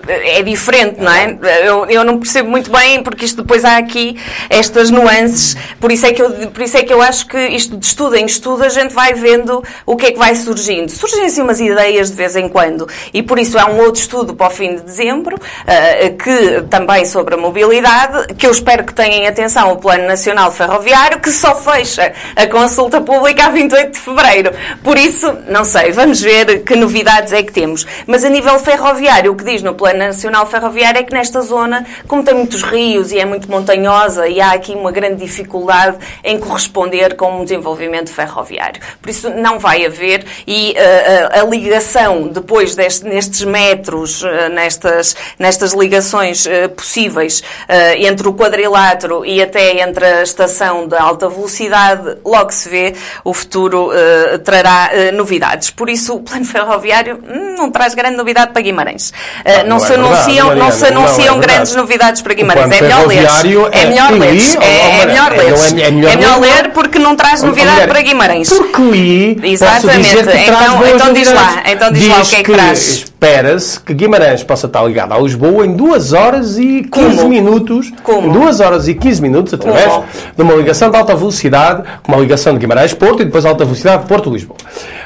eh, 0.08 0.40
é 0.40 0.42
diferente, 0.42 1.02
não 1.02 1.12
é? 1.12 1.38
Eu, 1.64 1.86
eu 1.88 2.04
não 2.04 2.18
percebo 2.18 2.50
muito 2.50 2.72
bem, 2.72 3.04
porque 3.04 3.26
isto 3.26 3.42
depois 3.42 3.66
há 3.66 3.78
aqui 3.78 4.18
estas 4.50 4.90
nuances, 4.90 5.58
por 5.80 5.92
isso, 5.92 6.06
é 6.06 6.14
que 6.14 6.22
eu, 6.22 6.32
por 6.50 6.62
isso 6.62 6.78
é 6.78 6.84
que 6.84 6.94
eu 6.94 7.02
acho 7.02 7.28
que 7.28 7.38
isto 7.48 7.76
de 7.76 7.86
estudo 7.86 8.16
em 8.16 8.26
estudo 8.26 8.64
a 8.64 8.70
gente 8.70 8.94
vai 8.94 9.14
vendo 9.14 9.62
o 9.86 9.98
que 9.98 10.08
é 10.08 10.12
que 10.12 10.18
vai 10.18 10.34
surgindo. 10.36 10.90
Surgem 10.90 11.26
assim 11.26 11.42
umas 11.42 11.60
ideias 11.60 12.10
de 12.10 12.16
vez 12.16 12.36
em 12.38 12.48
quando, 12.48 12.88
e 13.14 13.22
por 13.22 13.38
isso 13.38 13.60
há 13.60 13.66
um 13.66 13.80
outro 13.80 14.02
estudo 14.02 14.34
para 14.34 14.48
o 14.48 14.50
fim 14.50 14.76
de 14.76 14.82
dezembro, 14.82 15.36
uh, 15.36 16.18
que 16.18 16.62
também 16.70 17.06
sobre 17.06 17.36
a 17.36 17.38
mobilidade, 17.38 18.34
que 18.36 18.48
eu 18.48 18.52
espero 18.52 18.86
que 18.86 18.94
tenham 18.94 19.28
atenção 19.28 19.74
o 19.74 19.78
Plano 19.78 20.08
Nacional 20.08 20.52
Ferroviário, 20.52 21.20
que 21.20 21.32
só 21.32 21.54
fecha 21.56 22.14
a 22.36 22.48
consulta 22.48 23.02
pública 23.02 23.46
a 23.46 23.50
28 23.50 23.92
de 23.92 24.00
fevereiro. 24.00 24.52
Por 24.82 24.98
isso, 24.98 25.36
não 25.50 25.66
sei, 25.66 25.92
vamos 25.92 26.22
ver 26.22 26.64
que 26.64 26.76
novidades 26.76 27.34
é 27.34 27.44
que 27.44 27.52
temos. 27.52 27.86
Mas 28.08 28.24
a 28.24 28.30
nível 28.30 28.58
ferroviário, 28.60 29.33
o 29.34 29.36
que 29.36 29.44
diz 29.44 29.64
no 29.64 29.74
Plano 29.74 30.00
Nacional 30.00 30.46
Ferroviário 30.46 31.00
é 31.00 31.04
que 31.04 31.12
nesta 31.12 31.42
zona, 31.42 31.86
como 32.08 32.24
tem 32.24 32.36
muitos 32.36 32.62
rios 32.62 33.12
e 33.12 33.20
é 33.20 33.26
muito 33.26 33.50
montanhosa, 33.50 34.28
e 34.28 34.40
há 34.40 34.52
aqui 34.52 34.74
uma 34.74 34.92
grande 34.92 35.26
dificuldade 35.26 35.98
em 36.24 36.40
corresponder 36.40 37.16
com 37.16 37.42
um 37.42 37.44
desenvolvimento 37.44 38.12
ferroviário. 38.12 38.80
Por 39.02 39.10
isso 39.10 39.30
não 39.32 39.58
vai 39.58 39.86
haver 39.86 40.24
e 40.46 40.74
uh, 40.74 41.40
a 41.42 41.44
ligação 41.50 42.28
depois 42.28 42.76
deste, 42.76 43.06
nestes 43.06 43.44
metros, 43.44 44.22
uh, 44.22 44.50
nestas, 44.54 45.16
nestas 45.40 45.74
ligações 45.74 46.46
uh, 46.46 46.70
possíveis 46.70 47.42
entre 47.98 48.28
o 48.28 48.34
quadrilátero 48.34 49.26
e 49.26 49.42
até 49.42 49.82
entre 49.82 50.06
a 50.06 50.24
estação 50.24 50.88
de 50.88 50.96
alta 50.96 51.28
velocidade, 51.28 52.18
logo 52.24 52.52
se 52.52 52.70
vê, 52.70 52.94
o 53.24 53.34
futuro 53.34 53.90
trará 54.44 54.92
novidades. 55.14 55.72
Por 55.72 55.90
isso 55.90 56.16
o 56.16 56.22
plano 56.22 56.46
ferroviário 56.46 57.20
hum, 57.24 57.56
não 57.58 57.72
traz 57.72 57.94
grande 57.94 58.16
novidade 58.16 58.52
para 58.52 58.62
Guimarães. 58.62 59.12
Uh, 59.44 59.68
não, 59.68 59.78
não, 59.78 59.80
se 59.80 59.92
é 59.92 59.96
anunciam, 59.96 60.48
verdade, 60.48 60.60
não 60.60 60.72
se 60.72 60.86
anunciam 60.86 61.36
não 61.36 61.44
é 61.44 61.46
grandes 61.46 61.76
novidades 61.76 62.22
para 62.22 62.34
Guimarães. 62.34 62.72
É 62.72 62.82
melhor 62.82 63.08
ler. 63.08 63.28
É 63.72 63.86
melhor 63.86 64.12
ler. 64.12 64.38
É, 64.62 65.06
melhor 65.06 65.32
ler. 65.32 65.84
É 65.84 66.16
melhor 66.16 66.40
ler 66.40 66.70
porque 66.74 67.00
não 67.00 67.16
traz 67.16 67.44
novidade 67.44 67.88
para 67.88 68.02
Guimarães. 68.02 68.50
Porque 68.50 68.82
li. 68.82 69.40
Exatamente. 69.44 70.16
Então, 70.20 70.88
então 70.88 71.14
diz 71.14 71.32
lá. 71.32 71.64
Então 71.66 71.92
diz, 71.92 72.08
lá 72.08 72.22
o 72.22 72.26
que 72.26 72.36
é 72.36 72.38
que, 72.38 72.44
que 72.44 72.54
traz. 72.54 73.06
Espera-se 73.24 73.80
que 73.80 73.94
Guimarães 73.94 74.44
possa 74.44 74.68
estar 74.68 74.84
ligado 74.84 75.14
a 75.14 75.18
Lisboa 75.18 75.66
em 75.66 75.74
2 75.74 76.12
horas 76.12 76.58
e 76.58 76.84
15 76.84 76.90
Como? 76.90 77.30
minutos. 77.30 77.92
Como? 78.04 78.28
Em 78.28 78.32
2 78.32 78.60
horas 78.60 78.88
e 78.90 78.94
15 78.94 79.22
minutos, 79.22 79.54
através 79.54 79.86
Como? 79.86 80.06
de 80.36 80.42
uma 80.42 80.54
ligação 80.56 80.92
de 80.92 80.98
alta 80.98 81.16
velocidade, 81.16 81.84
com 82.04 82.12
uma 82.12 82.20
ligação 82.20 82.54
de 82.54 82.60
Guimarães-Porto 82.60 83.22
e 83.22 83.26
depois 83.26 83.46
alta 83.46 83.64
velocidade 83.64 84.06
Porto-Lisboa. 84.08 84.58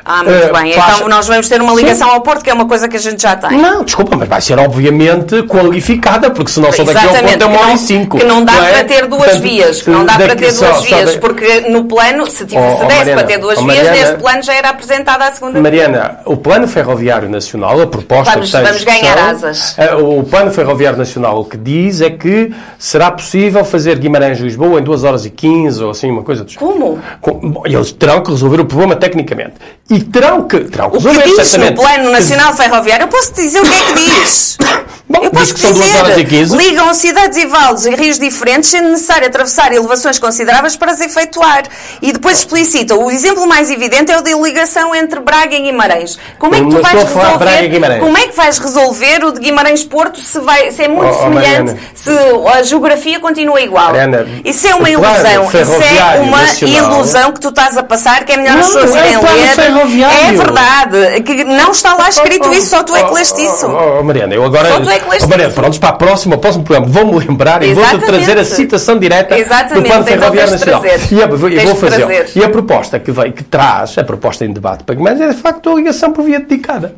Ah, 0.04 0.24
muito 0.24 0.48
uh, 0.48 0.54
bem. 0.54 0.74
Faz... 0.74 0.96
Então 0.96 1.10
nós 1.10 1.28
vamos 1.28 1.50
ter 1.50 1.62
uma 1.62 1.74
ligação 1.74 2.08
Sim. 2.08 2.14
ao 2.16 2.22
Porto, 2.22 2.44
que 2.44 2.50
é 2.50 2.54
uma 2.54 2.66
coisa 2.66 2.88
que 2.88 2.96
a 2.96 3.00
gente 3.00 3.22
já 3.22 3.36
tem. 3.36 3.60
Não, 3.60 3.84
desculpa, 3.84 4.07
mas 4.16 4.28
vai 4.28 4.42
ser 4.42 4.60
obviamente 4.60 5.44
qualificada, 5.44 6.30
porque 6.30 6.52
se 6.52 6.60
não 6.60 6.72
só 6.72 6.84
daqui 6.84 7.06
ao 7.06 7.14
Porto 7.14 7.42
é 7.42 7.46
uma 7.46 7.60
hora 7.60 7.74
e 7.74 7.78
cinco. 7.78 8.18
Que 8.18 8.26
não 8.26 8.44
dá 8.44 8.54
não 8.54 8.66
é? 8.66 8.72
para 8.72 8.84
ter 8.84 9.08
duas 9.08 9.24
Portanto, 9.24 9.42
vias. 9.42 9.82
Que 9.82 9.90
não 9.90 10.06
dá 10.06 10.14
para 10.14 10.36
ter 10.36 10.54
duas 10.54 10.56
só, 10.56 10.82
vias, 10.82 11.16
porque 11.18 11.62
no 11.70 11.86
plano, 11.86 12.30
se, 12.30 12.46
tivesse 12.46 12.58
oh, 12.58 12.84
oh, 12.84 12.86
Mariana, 12.86 13.14
para 13.14 13.24
ter 13.24 13.38
duas 13.40 13.58
oh, 13.58 13.62
Mariana, 13.64 13.92
vias, 13.92 14.08
neste 14.08 14.22
plano 14.22 14.44
já 14.44 14.54
era 14.54 14.70
apresentada 14.70 15.26
a 15.26 15.32
segunda 15.32 15.60
Mariana, 15.60 16.20
o 16.26 16.38
plano 16.38 16.68
ferroviário 16.68 17.30
nacional, 17.30 17.82
a 17.82 17.88
proposta 17.88 18.32
vamos, 18.34 18.52
que 18.52 18.62
vamos 18.62 18.84
ganhar 18.84 19.18
asas. 19.18 19.76
Eh, 19.78 19.96
o 19.96 20.24
plano 20.24 20.52
ferroviário 20.52 20.98
nacional 20.98 21.40
o 21.40 21.46
que 21.46 21.58
diz 21.58 22.02
é 22.02 22.10
que 22.10 22.52
será 22.78 23.12
possível 23.12 23.64
fazer 23.64 23.98
Guimarães-Lisboa 23.98 24.80
em 24.80 24.84
2 24.84 25.04
horas 25.04 25.26
e 25.26 25.30
15 25.30 25.84
ou 25.84 25.92
assim, 25.92 26.10
uma 26.10 26.24
coisa 26.24 26.44
do 26.44 26.54
Como? 26.56 27.00
Com, 27.22 27.64
eles 27.66 27.92
terão 27.92 28.22
que 28.22 28.32
resolver 28.32 28.60
o 28.60 28.66
problema 28.66 28.96
tecnicamente. 28.96 29.56
E 29.90 30.00
terão 30.02 30.48
que 30.48 30.60
terão 30.62 30.90
que 30.90 30.98
resolver. 30.98 31.20
O 31.20 31.24
que 31.24 31.42
diz 31.42 31.58
no 31.58 31.74
Plano 31.74 32.10
Nacional 32.12 32.54
Ferroviário, 32.54 33.04
eu 33.04 33.08
posso 33.08 33.34
dizer 33.34 33.60
o 33.60 33.64
que 33.64 33.74
é 33.74 33.80
que 33.86 33.94
diz. 33.98 34.58
Bom, 35.10 35.24
eu 35.24 35.32
posso 35.32 35.54
dizer, 35.54 35.74
duas 35.74 35.96
horas 35.96 36.18
e 36.18 36.26
15. 36.26 36.58
ligam 36.58 36.94
cidades 36.94 37.38
e 37.38 37.46
vales 37.46 37.86
em 37.86 37.96
rios 37.96 38.20
diferentes, 38.20 38.70
sendo 38.70 38.90
necessário 38.90 39.28
atravessar 39.28 39.72
elevações 39.72 40.20
consideráveis 40.20 40.76
para 40.76 40.96
se 40.96 41.06
efetuar. 41.06 41.64
E 42.02 42.12
depois 42.12 42.40
explicita, 42.40 42.94
o 42.94 43.10
exemplo 43.10 43.48
mais 43.48 43.72
evidente 43.72 44.12
é 44.12 44.18
o 44.18 44.22
da 44.22 44.32
ligação 44.32 44.94
entre 44.94 45.22
Braga 45.22 45.56
e 45.56 45.62
Guimarães. 45.62 46.20
Como 46.38 46.54
é 46.54 46.60
que 46.60 46.70
tu 46.70 46.82
vais 46.82 47.04
resolver, 47.04 48.00
como 48.00 48.18
é 48.18 48.28
que 48.28 48.36
vais 48.36 48.58
resolver 48.58 49.24
o 49.24 49.32
de 49.32 49.40
Guimarães-Porto 49.40 50.20
se, 50.20 50.40
vai, 50.42 50.72
se 50.72 50.84
é 50.84 50.88
muito 50.90 51.14
oh, 51.14 51.18
oh 51.18 51.24
semelhante, 51.24 51.74
oh, 51.74 51.98
se 51.98 52.58
a 52.58 52.64
geografia 52.64 53.20
continua 53.22 53.62
igual? 53.62 53.88
Mariana, 53.88 54.28
isso 54.44 54.68
é 54.68 54.76
uma 54.76 54.90
ilusão. 54.90 55.46
Isso 55.46 55.58
é 55.58 56.20
uma 56.20 56.42
nacional. 56.42 56.92
ilusão 56.92 57.32
que 57.32 57.40
tu 57.40 57.48
estás 57.48 57.78
a 57.78 57.84
passar, 57.84 58.26
que 58.26 58.34
é 58.34 58.38
melhor 58.38 58.58
as 58.60 58.68
pessoas 58.68 58.94
irem 58.94 59.18
ler. 59.20 60.08
É 60.28 60.34
verdade. 60.34 61.22
Que 61.24 61.46
não 61.46 61.72
está 61.72 61.94
lá 61.94 62.10
escrito 62.10 62.52
isso, 62.54 62.68
só 62.68 62.84
tu 62.84 62.94
é 62.94 63.04
que 63.04 63.14
leste 63.14 63.42
isso. 63.42 63.68
Oh, 63.88 64.04
Mariana, 64.04 64.34
eu 64.34 64.44
agora 64.44 64.68
é 64.70 65.00
que 65.00 65.10
leste 65.10 65.26
oh, 65.26 65.30
Mariana, 65.30 65.54
prontos 65.54 65.80
para 65.80 65.90
a 65.90 65.94
próxima, 65.94 66.36
o 66.36 66.40
próximo 66.40 66.64
programa, 66.64 66.92
vou-me 66.92 67.26
lembrar 67.26 67.64
e 67.64 67.74
vou-te 67.74 68.06
trazer 68.06 68.38
a 68.38 68.46
citação 68.46 69.00
direta 69.00 69.38
Exatamente. 69.38 69.84
do 69.84 69.84
Plano 69.84 70.04
Ferroviário 70.04 70.52
Nacional. 70.52 70.84
E 70.86 71.24
a, 71.24 71.28
vou 71.28 71.76
fazer. 71.76 72.30
E 72.36 72.44
a 72.44 72.50
proposta 72.50 73.00
que, 73.00 73.12
veio, 73.12 73.34
que 73.34 73.44
traz, 73.44 73.98
a 73.98 74.04
proposta 74.04 74.46
em 74.46 74.52
debate 74.52 74.84
para 74.84 74.96
Guimarães, 74.96 75.22
é 75.22 75.30
de 75.30 75.36
facto 75.36 75.70
a 75.70 75.76
ligação 75.76 76.12
por 76.12 76.24
via 76.24 76.40
dedicada. 76.40 76.96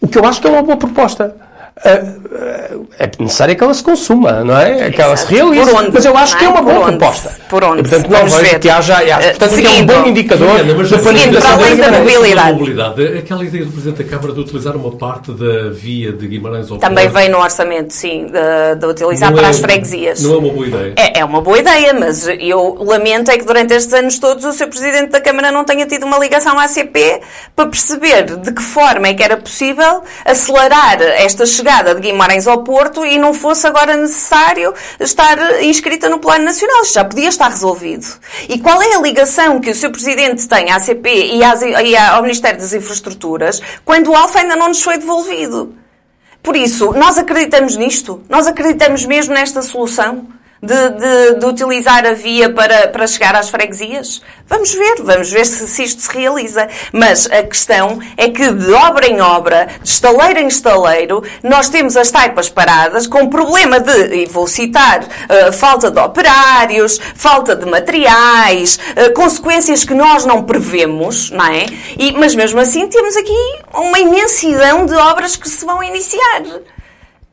O 0.00 0.08
que 0.08 0.18
eu 0.18 0.24
acho 0.24 0.40
que 0.40 0.46
é 0.46 0.50
uma 0.50 0.62
boa 0.62 0.76
proposta. 0.76 1.34
Uh, 1.82 2.86
é 2.98 3.10
necessário 3.18 3.56
que 3.56 3.64
ela 3.64 3.72
se 3.72 3.82
consuma, 3.82 4.44
não 4.44 4.54
é? 4.54 4.90
Que 4.90 5.00
ela 5.00 5.16
se 5.16 5.26
realize. 5.32 5.70
Onde, 5.70 5.90
mas 5.94 6.04
eu 6.04 6.14
acho 6.14 6.36
que 6.36 6.44
é 6.44 6.48
uma 6.48 6.60
boa 6.60 6.88
proposta. 6.88 7.34
Por 7.48 7.64
onde? 7.64 7.80
E, 7.80 7.82
portanto, 7.88 8.10
não 8.10 8.26
vejo 8.26 8.58
que 8.58 8.68
haja. 8.68 8.96
Acho, 8.96 9.28
portanto, 9.30 9.50
seguindo, 9.50 9.90
é 9.90 9.96
um 9.96 10.02
bom 10.02 10.08
indicador 10.08 10.58
Sim, 10.58 10.74
mas, 10.76 10.90
da 10.90 10.98
planificação 10.98 11.52
além 11.52 11.76
da 11.76 11.90
mobilidade. 11.92 12.52
mobilidade. 12.52 13.18
Aquela 13.18 13.44
ideia 13.44 13.64
do 13.64 13.72
Presidente 13.72 14.02
da 14.02 14.10
Câmara 14.10 14.34
de 14.34 14.40
utilizar 14.40 14.76
uma 14.76 14.90
parte 14.90 15.32
da 15.32 15.70
via 15.70 16.12
de 16.12 16.26
Guimarães 16.26 16.70
ao 16.70 16.76
Também 16.76 17.08
vem 17.08 17.30
no 17.30 17.38
orçamento, 17.38 17.94
sim, 17.94 18.26
de, 18.26 18.78
de 18.78 18.86
utilizar 18.86 19.30
não 19.30 19.38
para 19.38 19.46
é, 19.46 19.50
as 19.50 19.58
freguesias. 19.58 20.22
Não 20.22 20.34
é 20.34 20.36
uma 20.36 20.52
boa 20.52 20.66
ideia. 20.66 20.92
É, 20.96 21.20
é 21.20 21.24
uma 21.24 21.40
boa 21.40 21.58
ideia, 21.58 21.94
mas 21.94 22.28
eu 22.28 22.76
lamento 22.84 23.30
é 23.30 23.38
que 23.38 23.44
durante 23.46 23.72
estes 23.72 23.94
anos 23.94 24.18
todos 24.18 24.44
o 24.44 24.52
Sr. 24.52 24.66
Presidente 24.68 25.12
da 25.12 25.20
Câmara 25.20 25.50
não 25.50 25.64
tenha 25.64 25.86
tido 25.86 26.04
uma 26.04 26.18
ligação 26.18 26.58
à 26.58 26.64
ACP 26.64 27.22
para 27.56 27.66
perceber 27.66 28.36
de 28.36 28.52
que 28.52 28.62
forma 28.62 29.08
é 29.08 29.14
que 29.14 29.22
era 29.22 29.38
possível 29.38 30.02
acelerar 30.26 31.00
esta 31.00 31.46
chegada 31.46 31.69
de 31.70 32.00
Guimarães 32.00 32.48
ao 32.48 32.64
Porto 32.64 33.04
e 33.04 33.16
não 33.16 33.32
fosse 33.32 33.66
agora 33.66 33.96
necessário 33.96 34.74
estar 34.98 35.62
inscrita 35.62 36.08
no 36.08 36.18
Plano 36.18 36.44
Nacional. 36.44 36.82
Isto 36.82 36.94
já 36.94 37.04
podia 37.04 37.28
estar 37.28 37.48
resolvido. 37.48 38.06
E 38.48 38.58
qual 38.58 38.82
é 38.82 38.96
a 38.96 39.00
ligação 39.00 39.60
que 39.60 39.70
o 39.70 39.74
Sr. 39.74 39.90
Presidente 39.90 40.48
tem 40.48 40.70
à 40.70 40.76
ACP 40.76 41.08
e, 41.32 41.44
às, 41.44 41.62
e 41.62 41.96
ao 41.96 42.22
Ministério 42.22 42.58
das 42.58 42.72
Infraestruturas 42.72 43.62
quando 43.84 44.10
o 44.10 44.16
Alfa 44.16 44.40
ainda 44.40 44.56
não 44.56 44.68
nos 44.68 44.82
foi 44.82 44.98
devolvido? 44.98 45.74
Por 46.42 46.56
isso, 46.56 46.92
nós 46.92 47.18
acreditamos 47.18 47.76
nisto? 47.76 48.22
Nós 48.28 48.46
acreditamos 48.46 49.04
mesmo 49.04 49.32
nesta 49.34 49.62
solução? 49.62 50.26
De, 50.62 50.88
de, 50.90 51.34
de, 51.40 51.46
utilizar 51.46 52.06
a 52.06 52.12
via 52.12 52.50
para, 52.50 52.88
para 52.88 53.06
chegar 53.06 53.34
às 53.34 53.48
freguesias? 53.48 54.20
Vamos 54.46 54.72
ver, 54.74 54.96
vamos 55.02 55.30
ver 55.30 55.46
se, 55.46 55.66
se, 55.66 55.84
isto 55.84 56.02
se 56.02 56.12
realiza. 56.12 56.68
Mas 56.92 57.26
a 57.26 57.42
questão 57.42 57.98
é 58.16 58.28
que 58.28 58.52
de 58.52 58.72
obra 58.72 59.06
em 59.06 59.20
obra, 59.20 59.68
de 59.82 59.88
estaleiro 59.88 60.40
em 60.40 60.48
estaleiro, 60.48 61.22
nós 61.42 61.68
temos 61.68 61.96
as 61.96 62.10
taipas 62.10 62.48
paradas 62.48 63.06
com 63.06 63.28
problema 63.28 63.80
de, 63.80 64.16
e 64.16 64.26
vou 64.26 64.46
citar, 64.46 65.02
uh, 65.02 65.52
falta 65.52 65.90
de 65.90 65.98
operários, 65.98 67.00
falta 67.14 67.56
de 67.56 67.64
materiais, 67.64 68.78
uh, 68.96 69.14
consequências 69.14 69.84
que 69.84 69.94
nós 69.94 70.26
não 70.26 70.42
prevemos, 70.42 71.30
não 71.30 71.46
é? 71.46 71.66
E, 71.98 72.12
mas 72.12 72.34
mesmo 72.34 72.60
assim 72.60 72.86
temos 72.88 73.16
aqui 73.16 73.58
uma 73.72 73.98
imensidão 73.98 74.84
de 74.84 74.94
obras 74.94 75.36
que 75.36 75.48
se 75.48 75.64
vão 75.64 75.82
iniciar 75.82 76.42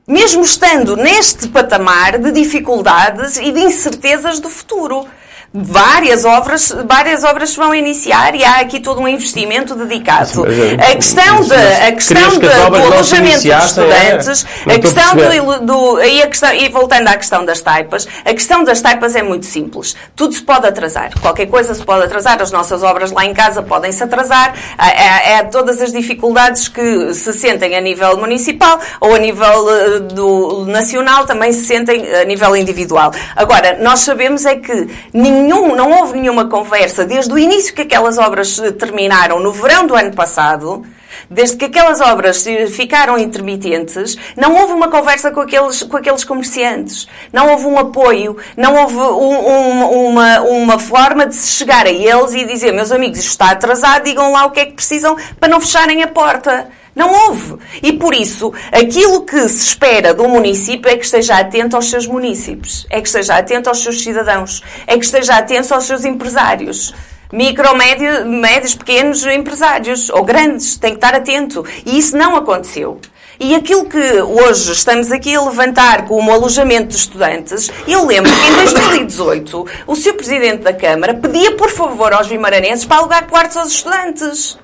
mesmo 0.07 0.41
estando 0.41 0.95
neste 0.95 1.49
patamar 1.49 2.17
de 2.17 2.31
dificuldades 2.31 3.35
e 3.35 3.51
de 3.51 3.59
incertezas 3.59 4.39
do 4.39 4.49
futuro 4.49 5.05
várias 5.53 6.25
obras, 6.25 6.75
várias 6.87 7.23
obras 7.23 7.51
se 7.51 7.57
vão 7.57 7.73
iniciar 7.73 8.35
e 8.35 8.43
há 8.43 8.59
aqui 8.59 8.79
todo 8.79 9.01
um 9.01 9.07
investimento 9.07 9.75
dedicado. 9.75 10.43
A 10.43 10.95
questão, 10.95 11.41
de, 11.41 11.53
a 11.53 11.91
questão 11.91 12.29
de, 12.31 12.39
do 12.39 12.93
alojamento 12.93 13.41
de 13.41 13.51
é? 13.51 13.57
estudantes, 13.57 14.45
é, 14.67 14.75
a 14.75 14.79
questão 14.79 15.15
do, 15.15 15.65
do, 15.65 16.01
e, 16.03 16.21
a 16.21 16.27
questão, 16.27 16.53
e 16.53 16.69
voltando 16.69 17.07
à 17.07 17.15
questão 17.15 17.45
das 17.45 17.61
taipas, 17.61 18.07
a 18.25 18.33
questão 18.33 18.63
das 18.63 18.81
taipas 18.81 19.15
é 19.15 19.23
muito 19.23 19.45
simples. 19.45 19.95
Tudo 20.15 20.33
se 20.33 20.41
pode 20.41 20.67
atrasar. 20.67 21.11
Qualquer 21.19 21.47
coisa 21.47 21.73
se 21.73 21.83
pode 21.83 22.03
atrasar. 22.03 22.41
As 22.41 22.51
nossas 22.51 22.83
obras 22.83 23.11
lá 23.11 23.25
em 23.25 23.33
casa 23.33 23.61
podem 23.61 23.91
se 23.91 24.03
atrasar. 24.03 24.53
É, 24.77 25.43
todas 25.43 25.81
as 25.81 25.91
dificuldades 25.91 26.67
que 26.67 27.13
se 27.13 27.33
sentem 27.33 27.75
a 27.75 27.81
nível 27.81 28.17
municipal 28.17 28.79
ou 28.99 29.15
a 29.15 29.19
nível 29.19 29.69
eh, 29.69 29.99
do 29.99 30.65
nacional 30.65 31.25
também 31.25 31.51
se 31.53 31.65
sentem 31.65 32.13
a 32.15 32.23
nível 32.23 32.55
individual. 32.55 33.11
Agora, 33.35 33.77
nós 33.81 34.01
sabemos 34.01 34.45
é 34.45 34.55
que 34.55 34.87
nenhum 35.13 35.36
nenhum, 35.37 35.75
não 35.75 35.91
houve 35.91 36.19
nenhuma 36.19 36.47
conversa 36.47 37.05
desde 37.05 37.33
o 37.33 37.37
início 37.37 37.73
que 37.73 37.81
aquelas 37.83 38.17
obras 38.17 38.59
terminaram 38.77 39.39
no 39.39 39.51
verão 39.51 39.87
do 39.87 39.95
ano 39.95 40.13
passado 40.13 40.83
Desde 41.29 41.57
que 41.57 41.65
aquelas 41.65 41.99
obras 41.99 42.45
ficaram 42.69 43.17
intermitentes, 43.17 44.17
não 44.35 44.55
houve 44.55 44.73
uma 44.73 44.89
conversa 44.89 45.31
com 45.31 45.41
aqueles, 45.41 45.83
com 45.83 45.97
aqueles 45.97 46.23
comerciantes. 46.23 47.07
Não 47.33 47.49
houve 47.51 47.65
um 47.65 47.77
apoio, 47.77 48.37
não 48.55 48.75
houve 48.75 48.95
um, 48.95 49.49
um, 49.49 50.07
uma, 50.07 50.41
uma 50.41 50.79
forma 50.79 51.25
de 51.25 51.35
se 51.35 51.49
chegar 51.49 51.85
a 51.85 51.91
eles 51.91 52.33
e 52.33 52.45
dizer, 52.45 52.71
meus 52.71 52.91
amigos, 52.91 53.19
isto 53.19 53.31
está 53.31 53.51
atrasado, 53.51 54.03
digam 54.03 54.31
lá 54.31 54.45
o 54.45 54.51
que 54.51 54.59
é 54.59 54.65
que 54.65 54.73
precisam 54.73 55.17
para 55.39 55.49
não 55.49 55.59
fecharem 55.59 56.03
a 56.03 56.07
porta. 56.07 56.69
Não 56.97 57.13
houve. 57.13 57.57
E 57.83 57.93
por 57.93 58.11
isso, 58.15 58.51
aquilo 58.71 59.21
que 59.21 59.47
se 59.47 59.67
espera 59.67 60.15
do 60.15 60.27
município 60.27 60.89
é 60.89 60.97
que 60.97 61.05
esteja 61.05 61.37
atento 61.37 61.75
aos 61.75 61.91
seus 61.91 62.07
municípios, 62.07 62.87
é 62.89 62.99
que 62.99 63.07
esteja 63.07 63.37
atento 63.37 63.69
aos 63.69 63.83
seus 63.83 64.01
cidadãos, 64.01 64.63
é 64.87 64.97
que 64.97 65.05
esteja 65.05 65.37
atento 65.37 65.75
aos 65.75 65.83
seus 65.83 66.03
empresários. 66.03 66.95
Micro, 67.31 67.75
médio, 67.75 68.25
médios, 68.25 68.73
pequenos 68.73 69.23
empresários, 69.27 70.09
ou 70.09 70.23
grandes, 70.23 70.75
tem 70.77 70.91
que 70.91 70.97
estar 70.97 71.13
atento. 71.13 71.63
E 71.85 71.99
isso 71.99 72.17
não 72.17 72.35
aconteceu. 72.35 72.99
E 73.39 73.53
aquilo 73.53 73.85
que 73.85 74.21
hoje 74.21 74.71
estamos 74.71 75.11
aqui 75.11 75.35
a 75.35 75.41
levantar 75.41 76.05
como 76.07 76.31
alojamento 76.31 76.87
de 76.87 76.95
estudantes, 76.95 77.69
eu 77.87 78.07
lembro 78.07 78.31
que 78.31 78.47
em 78.47 78.55
2018 78.55 79.67
o 79.85 79.95
Sr. 79.95 80.13
Presidente 80.13 80.63
da 80.63 80.73
Câmara 80.73 81.13
pedia 81.13 81.55
por 81.55 81.69
favor 81.69 82.11
aos 82.11 82.25
vimaranenses 82.25 82.85
para 82.85 82.97
alugar 82.97 83.27
quartos 83.27 83.57
aos 83.57 83.69
estudantes. 83.69 84.57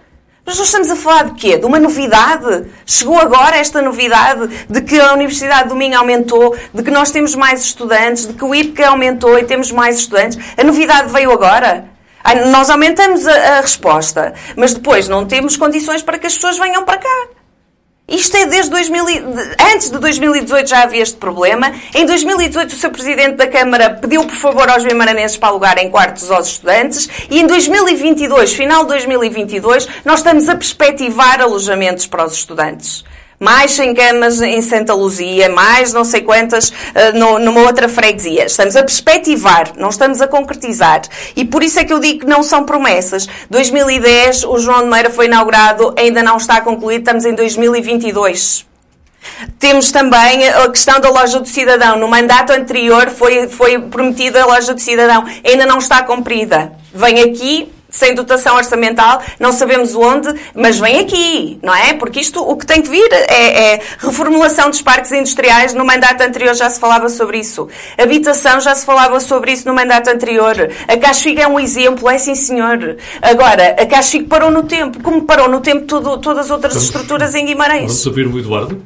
Mas 0.46 0.58
nós 0.58 0.68
estamos 0.68 0.92
a 0.92 0.96
falar 0.98 1.24
de 1.26 1.34
quê? 1.36 1.58
De 1.58 1.66
uma 1.66 1.80
novidade? 1.80 2.66
Chegou 2.86 3.18
agora 3.18 3.56
esta 3.56 3.82
novidade 3.82 4.66
de 4.70 4.82
que 4.82 5.00
a 5.00 5.14
Universidade 5.14 5.70
do 5.70 5.76
Minho 5.76 5.98
aumentou, 5.98 6.56
de 6.74 6.84
que 6.84 6.92
nós 6.92 7.12
temos 7.12 7.34
mais 7.34 7.62
estudantes, 7.62 8.28
de 8.28 8.34
que 8.34 8.44
o 8.44 8.54
IPCA 8.54 8.90
aumentou 8.90 9.40
e 9.40 9.46
temos 9.46 9.72
mais 9.72 10.00
estudantes. 10.00 10.38
A 10.58 10.64
novidade 10.64 11.12
veio 11.14 11.32
agora? 11.32 11.86
Nós 12.52 12.70
aumentamos 12.70 13.26
a, 13.26 13.58
a 13.58 13.62
resposta, 13.62 14.34
mas 14.56 14.74
depois 14.74 15.08
não 15.08 15.26
temos 15.26 15.56
condições 15.56 16.02
para 16.02 16.18
que 16.18 16.28
as 16.28 16.36
pessoas 16.36 16.58
venham 16.58 16.84
para 16.84 16.98
cá. 16.98 17.28
Isto 18.08 18.36
é 18.36 18.46
desde 18.46 18.70
2000, 18.70 19.06
antes 19.74 19.90
de 19.90 19.98
2018 19.98 20.70
já 20.70 20.84
havia 20.84 21.02
este 21.02 21.16
problema. 21.16 21.74
Em 21.96 22.06
2018 22.06 22.72
o 22.72 22.76
Sr. 22.76 22.90
Presidente 22.90 23.36
da 23.38 23.48
Câmara 23.48 23.92
pediu 23.92 24.26
por 24.26 24.36
favor 24.36 24.70
aos 24.70 24.84
vimaranenses 24.84 25.38
para 25.38 25.50
alugarem 25.50 25.90
quartos 25.90 26.30
aos 26.30 26.48
estudantes 26.48 27.10
e 27.30 27.40
em 27.40 27.48
2022, 27.48 28.54
final 28.54 28.84
de 28.84 28.90
2022, 28.90 29.88
nós 30.04 30.20
estamos 30.20 30.50
a 30.50 30.56
perspectivar 30.56 31.42
alojamentos 31.42 32.06
para 32.06 32.26
os 32.26 32.34
estudantes 32.34 33.06
mais 33.44 33.74
100 33.74 33.94
camas 33.94 34.42
em 34.42 34.62
Santa 34.62 34.94
Luzia, 34.94 35.50
mais 35.50 35.92
não 35.92 36.06
sei 36.06 36.22
quantas 36.22 36.70
uh, 36.70 36.74
no, 37.14 37.40
numa 37.40 37.62
outra 37.64 37.90
freguesia. 37.90 38.46
Estamos 38.46 38.78
a 38.78 38.82
perspectivar, 38.82 39.74
não 39.78 39.90
estamos 39.90 40.22
a 40.22 40.28
concretizar. 40.28 41.02
E 41.36 41.44
por 41.44 41.62
isso 41.62 41.78
é 41.78 41.84
que 41.84 41.92
eu 41.92 42.00
digo 42.00 42.22
que 42.22 42.26
não 42.26 42.42
são 42.42 42.64
promessas. 42.64 43.28
2010, 43.50 44.46
o 44.46 44.58
João 44.60 44.84
de 44.84 44.90
Meira 44.90 45.10
foi 45.10 45.26
inaugurado, 45.26 45.94
ainda 45.98 46.24
não 46.24 46.38
está 46.38 46.62
concluído, 46.62 47.02
estamos 47.02 47.26
em 47.26 47.36
2022. 47.36 48.66
Temos 49.60 49.92
também 49.92 50.48
a 50.48 50.70
questão 50.70 51.02
da 51.02 51.10
loja 51.10 51.40
do 51.40 51.48
cidadão. 51.48 51.98
No 51.98 52.08
mandato 52.08 52.54
anterior 52.54 53.10
foi, 53.10 53.50
foi 53.50 53.78
prometida 53.78 54.42
a 54.42 54.46
loja 54.46 54.74
do 54.74 54.80
cidadão, 54.80 55.26
ainda 55.46 55.66
não 55.66 55.80
está 55.80 56.02
cumprida. 56.04 56.72
Vem 56.94 57.20
aqui, 57.22 57.70
sem 57.94 58.14
dotação 58.16 58.58
orçamental, 58.58 59.22
não 59.40 59.54
sabemos 59.54 59.96
onde, 59.96 60.34
mas 60.54 60.80
vem 60.80 61.00
aqui, 61.00 61.60
não 61.62 61.74
é? 61.74 61.94
Porque 61.94 62.20
isto, 62.20 62.42
o 62.42 62.58
que 62.58 62.66
tem 62.66 62.82
que 62.82 62.90
vir 62.90 63.08
é, 63.14 63.76
é, 63.76 63.82
reformulação 64.00 64.70
dos 64.70 64.82
parques 64.82 65.12
industriais. 65.12 65.74
No 65.74 65.86
mandato 65.86 66.22
anterior 66.22 66.56
já 66.56 66.70
se 66.70 66.80
falava 66.80 67.08
sobre 67.08 67.38
isso. 67.38 67.70
Habitação 67.98 68.60
já 68.60 68.74
se 68.74 68.86
falava 68.86 69.20
sobre 69.20 69.52
isso 69.52 69.68
no 69.68 69.76
mandato 69.76 70.10
anterior. 70.10 70.70
A 70.88 70.98
Caxiga 70.98 71.44
é 71.44 71.48
um 71.48 71.60
exemplo, 71.60 72.10
é 72.10 72.18
sim 72.18 72.36
senhor. 72.36 72.98
Agora, 73.22 73.76
a 73.80 73.86
Caxiga 73.86 74.26
parou 74.28 74.50
no 74.50 74.64
tempo, 74.64 75.02
como 75.02 75.22
parou 75.22 75.48
no 75.48 75.62
tempo 75.62 75.86
todo, 75.86 76.18
todas 76.18 76.46
as 76.46 76.52
outras 76.52 76.76
estruturas 76.76 77.36
em 77.36 77.46
Guimarães. 77.46 77.84
Vamos 77.84 78.08
ouvir 78.08 78.28
o 78.28 78.40
Eduardo. 78.40 78.82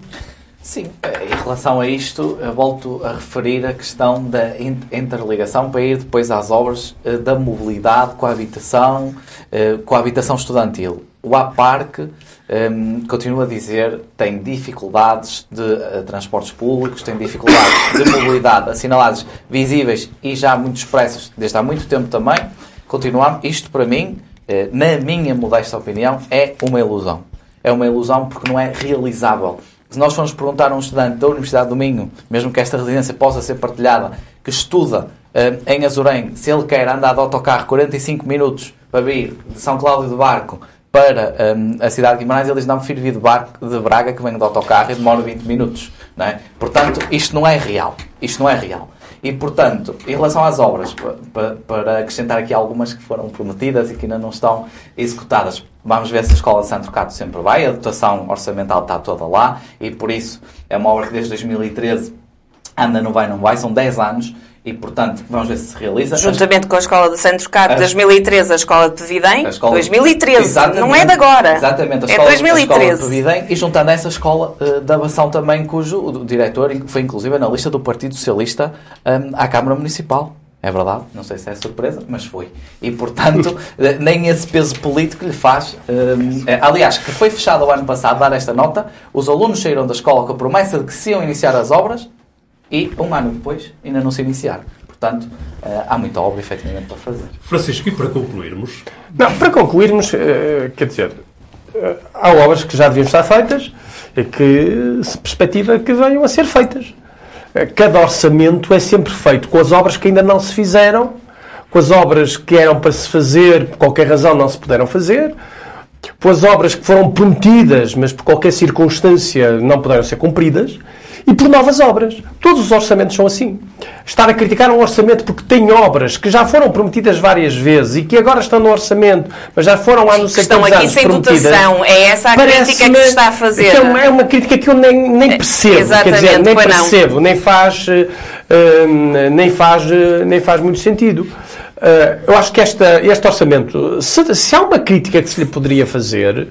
Sim, 0.67 0.87
em 1.01 1.33
relação 1.33 1.79
a 1.79 1.87
isto, 1.87 2.37
volto 2.53 2.99
a 3.01 3.13
referir 3.13 3.65
a 3.65 3.73
questão 3.73 4.21
da 4.21 4.59
interligação 4.91 5.71
para 5.71 5.79
ir 5.79 5.99
depois 5.99 6.29
às 6.29 6.51
obras 6.51 6.93
eh, 7.05 7.15
da 7.15 7.35
mobilidade 7.39 8.15
com 8.15 8.25
a 8.25 8.31
habitação, 8.31 9.15
eh, 9.49 9.77
com 9.85 9.95
a 9.95 9.99
habitação 9.99 10.35
estudantil. 10.35 11.05
O 11.23 11.37
APARC, 11.37 12.01
um, 12.01 12.09
ehm, 12.49 13.07
continuo 13.07 13.43
a 13.43 13.45
dizer, 13.45 14.01
tem 14.17 14.43
dificuldades 14.43 15.47
de 15.49 16.03
transportes 16.05 16.51
públicos, 16.51 17.01
tem 17.01 17.15
dificuldades 17.15 18.03
de 18.03 18.11
mobilidade 18.11 18.69
assinaladas, 18.69 19.25
visíveis 19.49 20.09
e 20.21 20.35
já 20.35 20.57
muito 20.57 20.75
expressas 20.75 21.31
desde 21.37 21.57
há 21.57 21.63
muito 21.63 21.87
tempo 21.87 22.09
também. 22.09 22.39
Continuamos, 22.89 23.39
isto 23.41 23.71
para 23.71 23.85
mim, 23.85 24.19
na 24.73 24.97
minha 24.97 25.33
modesta 25.33 25.77
opinião, 25.77 26.19
é 26.29 26.55
uma 26.61 26.77
ilusão. 26.77 27.23
É 27.63 27.71
uma 27.71 27.85
ilusão 27.85 28.27
porque 28.27 28.51
não 28.51 28.59
é 28.59 28.69
realizável 28.73 29.61
se 29.89 29.97
nós 29.97 30.13
formos 30.13 30.33
perguntar 30.33 30.71
a 30.71 30.75
um 30.75 30.79
estudante 30.79 31.17
da 31.17 31.27
Universidade 31.27 31.69
do 31.69 31.75
Minho, 31.75 32.11
mesmo 32.29 32.51
que 32.51 32.59
esta 32.59 32.77
residência 32.77 33.13
possa 33.13 33.41
ser 33.41 33.55
partilhada, 33.55 34.11
que 34.43 34.49
estuda 34.49 35.07
uh, 35.33 35.71
em 35.71 35.85
Azurém, 35.85 36.35
se 36.35 36.51
ele 36.51 36.63
quer 36.63 36.87
andar 36.87 37.13
de 37.13 37.19
autocarro 37.19 37.65
45 37.65 38.27
minutos 38.27 38.73
para 38.91 39.01
vir 39.01 39.37
de 39.49 39.59
São 39.59 39.77
Cláudio 39.77 40.09
de 40.09 40.15
Barco 40.15 40.59
para 40.91 41.55
um, 41.55 41.77
a 41.79 41.89
cidade 41.89 42.17
de 42.17 42.23
Guimarães, 42.23 42.47
ele 42.47 42.55
diz, 42.55 42.65
não, 42.65 42.77
prefiro 42.77 43.01
vir 43.01 43.13
de, 43.13 43.19
barco, 43.19 43.65
de 43.65 43.79
Braga, 43.79 44.13
que 44.13 44.21
venho 44.21 44.37
de 44.37 44.43
autocarro 44.43 44.91
e 44.91 44.95
demora 44.95 45.21
20 45.21 45.43
minutos. 45.43 45.91
Não 46.15 46.25
é? 46.25 46.39
Portanto, 46.57 46.99
isto 47.11 47.35
não 47.35 47.45
é 47.45 47.57
real. 47.57 47.95
Isto 48.21 48.41
não 48.41 48.49
é 48.49 48.55
real. 48.55 48.89
E, 49.21 49.31
portanto, 49.31 49.95
em 50.07 50.11
relação 50.11 50.43
às 50.43 50.59
obras, 50.59 50.95
para 51.67 51.99
acrescentar 51.99 52.37
aqui 52.39 52.53
algumas 52.53 52.93
que 52.93 53.03
foram 53.03 53.29
prometidas 53.29 53.91
e 53.91 53.95
que 53.95 54.05
ainda 54.05 54.17
não 54.17 54.29
estão 54.29 54.65
executadas, 54.97 55.63
vamos 55.87 56.11
ver 56.11 56.25
se 56.25 56.31
a 56.31 56.35
Escola 56.35 56.61
de 56.61 56.67
Santo 56.67 56.91
Cato 56.91 57.13
sempre 57.13 57.41
vai, 57.41 57.65
a 57.65 57.71
dotação 57.71 58.29
orçamental 58.29 58.81
está 58.81 58.99
toda 58.99 59.25
lá 59.25 59.61
e, 59.79 59.89
por 59.89 60.11
isso, 60.11 60.41
é 60.69 60.75
uma 60.75 60.89
obra 60.89 61.07
que 61.07 61.13
desde 61.13 61.29
2013 61.29 62.13
anda, 62.77 63.01
não 63.01 63.13
vai, 63.13 63.27
não 63.27 63.37
vai, 63.37 63.55
são 63.55 63.71
10 63.71 63.97
anos 63.97 64.35
e, 64.65 64.73
portanto, 64.73 65.23
vamos 65.29 65.47
ver 65.47 65.55
se 65.55 65.67
se 65.67 65.77
realiza. 65.77 66.17
Juntamente 66.17 66.67
com 66.67 66.75
a 66.75 66.79
Escola 66.79 67.09
de 67.09 67.17
Santos 67.17 67.47
Cato, 67.47 67.75
de 67.75 67.79
2013, 67.79 68.51
a 68.51 68.55
Escola 68.57 68.89
de 68.89 69.01
escola... 69.47 69.71
2013, 69.75 70.55
não 70.75 70.93
é 70.93 71.05
de 71.05 71.13
agora. 71.13 71.55
Exatamente, 71.55 72.03
a 72.03 72.09
é 72.09 72.11
Escola, 72.11 72.27
é 72.27 72.31
2013. 72.31 72.51
A 72.51 72.57
escola 72.57 72.95
de 72.95 73.01
Pevidem, 73.01 73.45
e 73.49 73.55
juntando 73.55 73.91
essa 73.91 74.09
Escola 74.09 74.57
uh, 74.59 74.81
da 74.81 74.97
Bação 74.97 75.29
também, 75.29 75.65
cujo 75.65 76.05
o 76.05 76.25
diretor 76.25 76.75
foi, 76.85 77.01
inclusive, 77.01 77.39
na 77.39 77.47
lista 77.47 77.69
do 77.69 77.79
Partido 77.79 78.13
Socialista 78.13 78.73
um, 79.05 79.33
à 79.37 79.47
Câmara 79.47 79.73
Municipal. 79.73 80.35
É 80.61 80.71
verdade, 80.71 81.03
não 81.13 81.23
sei 81.23 81.37
se 81.37 81.49
é 81.49 81.55
surpresa, 81.55 82.01
mas 82.07 82.25
foi. 82.25 82.49
E, 82.81 82.91
portanto, 82.91 83.55
eh, 83.77 83.93
nem 84.01 84.27
esse 84.27 84.47
peso 84.47 84.79
político 84.79 85.23
lhe 85.23 85.31
faz. 85.31 85.77
Um, 85.87 86.43
é, 86.47 86.59
aliás, 86.61 86.97
que 86.97 87.11
foi 87.11 87.29
fechado 87.29 87.63
o 87.63 87.71
ano 87.71 87.85
passado, 87.85 88.19
dar 88.19 88.33
esta 88.33 88.53
nota, 88.53 88.87
os 89.13 89.29
alunos 89.29 89.59
saíram 89.59 89.85
da 89.85 89.93
escola 89.93 90.25
com 90.25 90.33
a 90.33 90.35
promessa 90.35 90.79
de 90.79 90.85
que 90.85 90.93
se 90.93 91.11
iam 91.11 91.23
iniciar 91.23 91.55
as 91.55 91.69
obras 91.69 92.09
e 92.71 92.91
um 92.99 93.13
ano 93.13 93.31
depois 93.31 93.71
ainda 93.83 94.01
não 94.01 94.11
se 94.11 94.21
iniciar. 94.21 94.61
Portanto, 94.87 95.27
eh, 95.61 95.83
há 95.87 95.97
muita 95.97 96.19
obra 96.19 96.39
efetivamente 96.39 96.87
para 96.87 96.97
fazer. 96.97 97.25
Francisco, 97.41 97.87
e 97.87 97.91
para 97.91 98.09
concluirmos? 98.09 98.83
Não, 99.17 99.31
para 99.37 99.51
concluirmos, 99.51 100.11
eh, 100.13 100.71
quer 100.75 100.87
dizer, 100.87 101.11
eh, 101.75 101.95
há 102.13 102.31
obras 102.31 102.63
que 102.63 102.75
já 102.75 102.87
deviam 102.87 103.05
estar 103.05 103.23
feitas 103.23 103.71
e 104.15 104.23
que 104.23 104.99
se 105.03 105.17
perspectiva 105.19 105.77
que 105.77 105.93
venham 105.93 106.23
a 106.23 106.27
ser 106.27 106.45
feitas. 106.45 106.93
Cada 107.75 107.99
orçamento 107.99 108.73
é 108.73 108.79
sempre 108.79 109.13
feito 109.13 109.47
com 109.47 109.57
as 109.57 109.71
obras 109.71 109.97
que 109.97 110.07
ainda 110.07 110.21
não 110.21 110.39
se 110.39 110.53
fizeram, 110.53 111.13
com 111.69 111.79
as 111.79 111.91
obras 111.91 112.37
que 112.37 112.55
eram 112.55 112.79
para 112.79 112.91
se 112.91 113.09
fazer, 113.09 113.65
por 113.67 113.77
qualquer 113.77 114.07
razão 114.07 114.35
não 114.35 114.47
se 114.47 114.57
puderam 114.57 114.85
fazer, 114.85 115.33
com 116.21 116.29
as 116.29 116.43
obras 116.43 116.75
que 116.75 116.85
foram 116.85 117.11
prometidas, 117.11 117.95
mas 117.95 118.13
por 118.13 118.23
qualquer 118.23 118.51
circunstância 118.51 119.59
não 119.59 119.81
puderam 119.81 120.03
ser 120.03 120.15
cumpridas, 120.15 120.79
e 121.27 121.33
por 121.33 121.49
novas 121.49 121.81
obras. 121.81 122.15
Todos 122.39 122.61
os 122.61 122.71
orçamentos 122.71 123.13
são 123.13 123.25
assim. 123.25 123.59
Estar 124.05 124.29
a 124.29 124.33
criticar 124.33 124.71
um 124.71 124.79
orçamento 124.79 125.25
porque 125.25 125.43
tem 125.43 125.69
obras 125.69 126.15
que 126.15 126.29
já 126.29 126.45
foram 126.45 126.71
prometidas 126.71 127.19
várias 127.19 127.53
vezes 127.53 127.97
e 127.97 128.01
que 128.03 128.17
agora 128.17 128.39
estão 128.39 128.59
no 128.59 128.71
orçamento, 128.71 129.29
mas 129.53 129.65
já 129.65 129.77
foram 129.77 130.09
há 130.09 130.17
não 130.17 130.29
sei 130.29 130.43
Estão 130.43 130.63
aqui 130.63 130.87
sem 130.87 131.05
dotação. 131.05 131.83
É 131.83 132.03
essa 132.03 132.29
a 132.29 132.35
crítica 132.35 132.89
que 132.89 132.95
se 132.95 133.09
está 133.09 133.27
a 133.27 133.31
fazer. 133.33 133.75
É 133.75 133.81
uma, 133.81 134.01
é 134.01 134.09
uma 134.09 134.23
crítica 134.23 134.57
que 134.57 134.69
eu 134.69 134.73
nem, 134.73 135.09
nem 135.09 135.37
percebo. 135.37 135.79
Exatamente, 135.79 136.21
quer 136.21 136.27
dizer, 136.27 136.39
nem 136.39 136.55
percebo, 136.55 137.15
não. 137.15 137.21
nem 137.21 137.35
faz, 137.35 137.85
uh, 137.87 139.29
nem, 139.29 139.49
faz, 139.51 139.83
uh, 139.83 140.25
nem 140.25 140.39
faz 140.39 140.61
muito 140.61 140.79
sentido. 140.79 141.27
Uh, 141.77 142.19
eu 142.25 142.37
acho 142.37 142.53
que 142.53 142.61
esta, 142.61 143.01
este 143.03 143.27
orçamento, 143.27 144.01
se, 144.01 144.33
se 144.33 144.55
há 144.55 144.61
uma 144.61 144.79
crítica 144.79 145.21
que 145.21 145.29
se 145.29 145.41
lhe 145.41 145.45
poderia 145.45 145.85
fazer, 145.85 146.47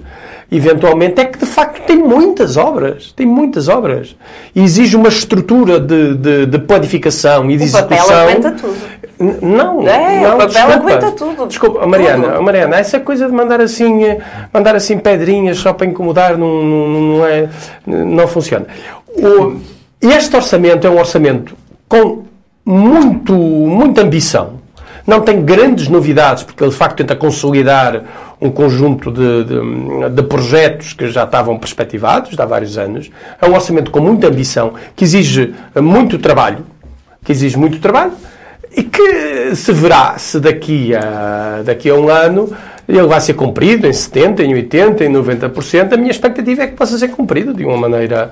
eventualmente, 0.51 1.21
é 1.21 1.25
que 1.25 1.39
de 1.39 1.47
facto 1.47 1.85
tem 1.87 1.97
muitas 1.97 2.57
obras. 2.57 3.13
Tem 3.13 3.27
muitas 3.27 3.69
obras. 3.69 4.17
E 4.55 4.63
exige 4.63 4.97
uma 4.97 5.09
estrutura 5.09 5.81
de, 5.81 6.15
de, 6.15 6.47
de 6.47 6.59
planificação 6.59 7.51
e 7.51 7.57
de 7.57 7.65
o 7.65 7.67
execução. 7.67 7.87
O 7.87 8.09
papel 8.09 8.19
aguenta 8.19 8.53
tudo. 8.53 8.77
Não, 9.19 9.89
é, 9.89 10.21
não, 10.21 10.35
o 10.35 10.39
papel 10.39 10.49
desculpa. 10.49 10.75
aguenta 10.75 11.13
tudo. 11.13 11.47
Desculpa, 11.47 11.87
Mariana, 11.87 12.29
tudo. 12.29 12.43
Mariana, 12.43 12.77
essa 12.77 13.01
coisa 13.01 13.27
de 13.27 13.33
mandar 13.33 13.61
assim, 13.61 14.01
mandar 14.53 14.77
assim 14.77 14.99
pedrinhas 14.99 15.57
só 15.59 15.73
para 15.73 15.87
incomodar 15.87 16.37
não, 16.37 16.63
não, 16.63 17.01
não, 17.01 17.27
é, 17.27 17.49
não 17.87 18.29
funciona. 18.29 18.67
O, 19.17 19.57
este 20.01 20.37
orçamento 20.37 20.87
é 20.87 20.91
um 20.91 20.99
orçamento 20.99 21.57
com 21.89 22.25
muito, 22.65 23.33
muita 23.33 24.03
ambição. 24.03 24.61
Não 25.07 25.21
tem 25.21 25.43
grandes 25.43 25.89
novidades, 25.89 26.43
porque 26.43 26.63
ele 26.63 26.71
de 26.71 26.77
facto 26.77 26.97
tenta 26.97 27.15
consolidar 27.15 28.03
um 28.41 28.51
conjunto 28.51 29.11
de, 29.11 29.45
de, 29.45 30.11
de, 30.11 30.23
projetos 30.23 30.93
que 30.93 31.09
já 31.09 31.25
estavam 31.25 31.59
perspectivados 31.59 32.39
há 32.39 32.45
vários 32.45 32.77
anos. 32.77 33.11
É 33.41 33.47
um 33.47 33.55
orçamento 33.55 33.91
com 33.91 34.01
muita 34.01 34.29
ambição, 34.29 34.75
que 34.95 35.05
exige 35.05 35.55
muito 35.75 36.19
trabalho, 36.19 36.65
que 37.25 37.33
exige 37.33 37.57
muito 37.57 37.79
trabalho 37.79 38.13
e 38.77 38.83
que 38.83 39.55
se 39.55 39.73
verá 39.73 40.19
se 40.19 40.39
daqui 40.39 40.95
a, 40.95 41.63
daqui 41.65 41.89
a 41.89 41.95
um 41.95 42.09
ano 42.09 42.53
ele 42.89 43.07
vai 43.07 43.21
ser 43.21 43.35
cumprido 43.35 43.87
em 43.87 43.91
70%, 43.91 44.41
em 44.41 44.55
80%, 44.55 45.01
em 45.01 45.13
90%. 45.13 45.93
A 45.93 45.97
minha 45.97 46.11
expectativa 46.11 46.63
é 46.63 46.67
que 46.69 46.75
possa 46.75 46.97
ser 46.99 47.09
cumprido 47.09 47.53
de 47.53 47.65
uma 47.65 47.77
maneira 47.77 48.31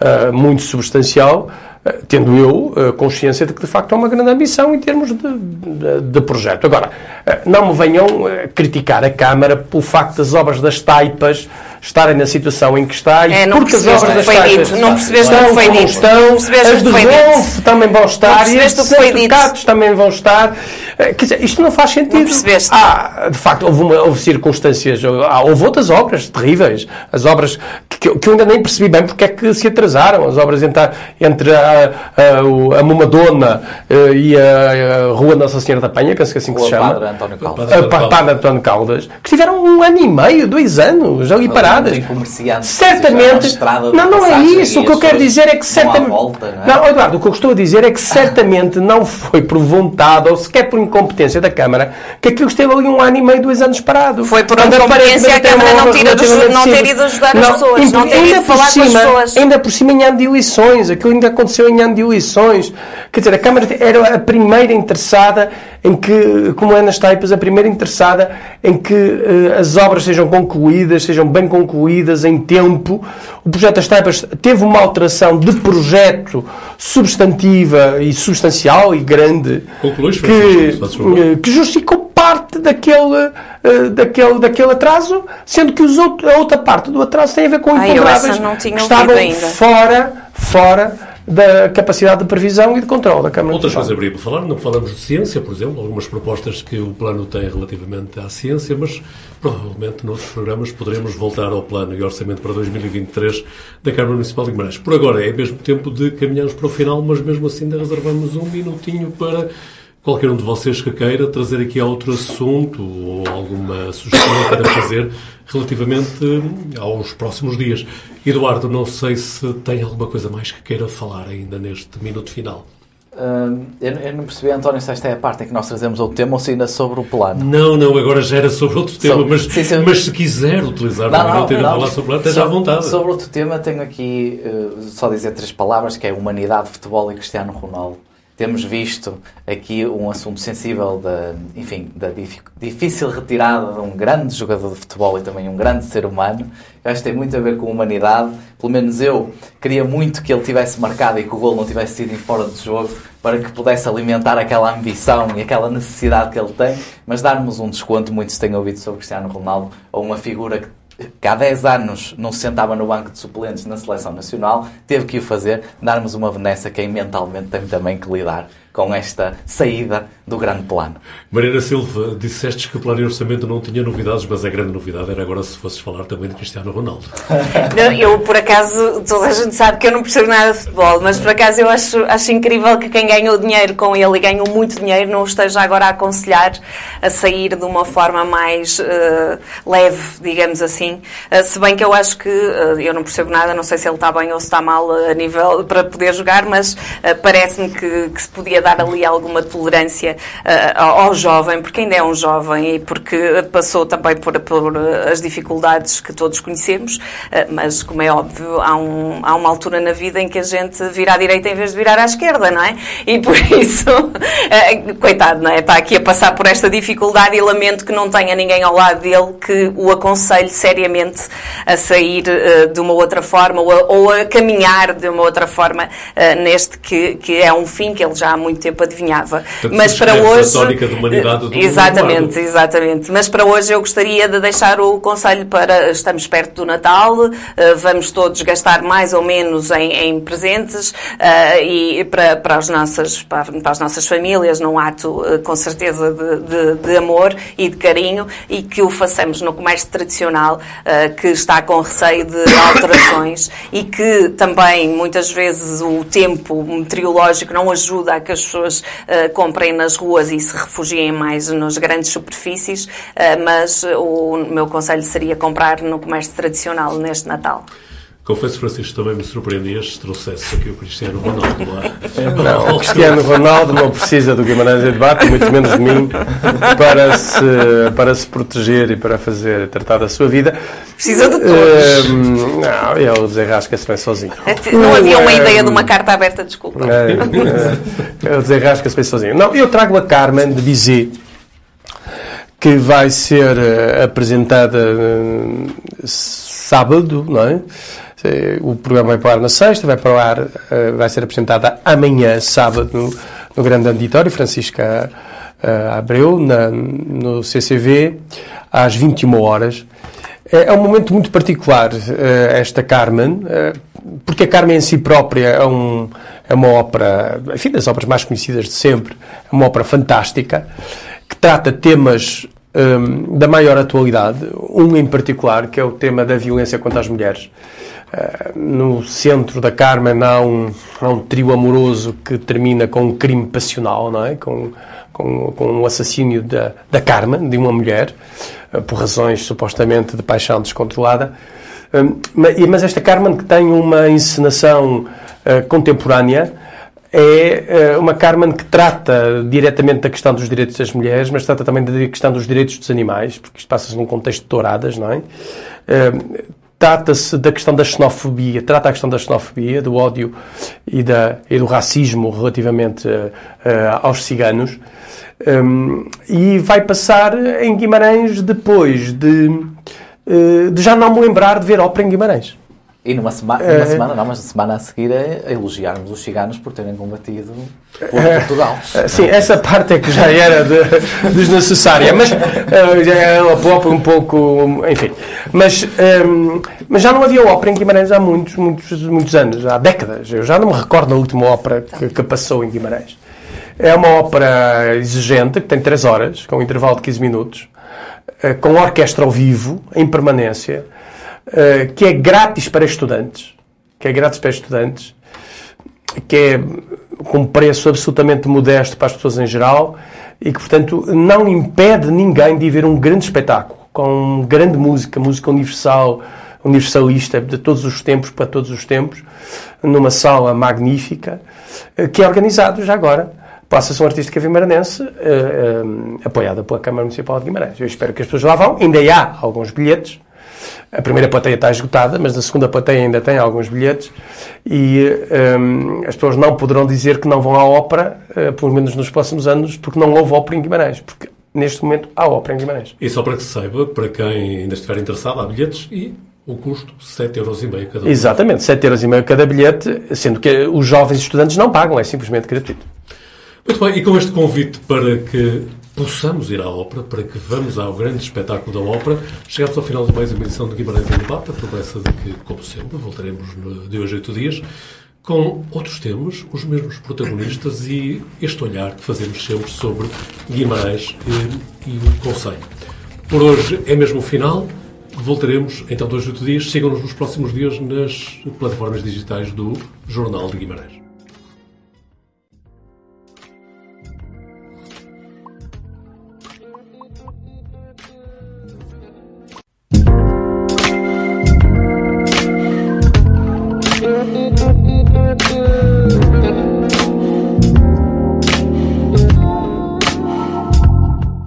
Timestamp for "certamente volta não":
45.66-46.74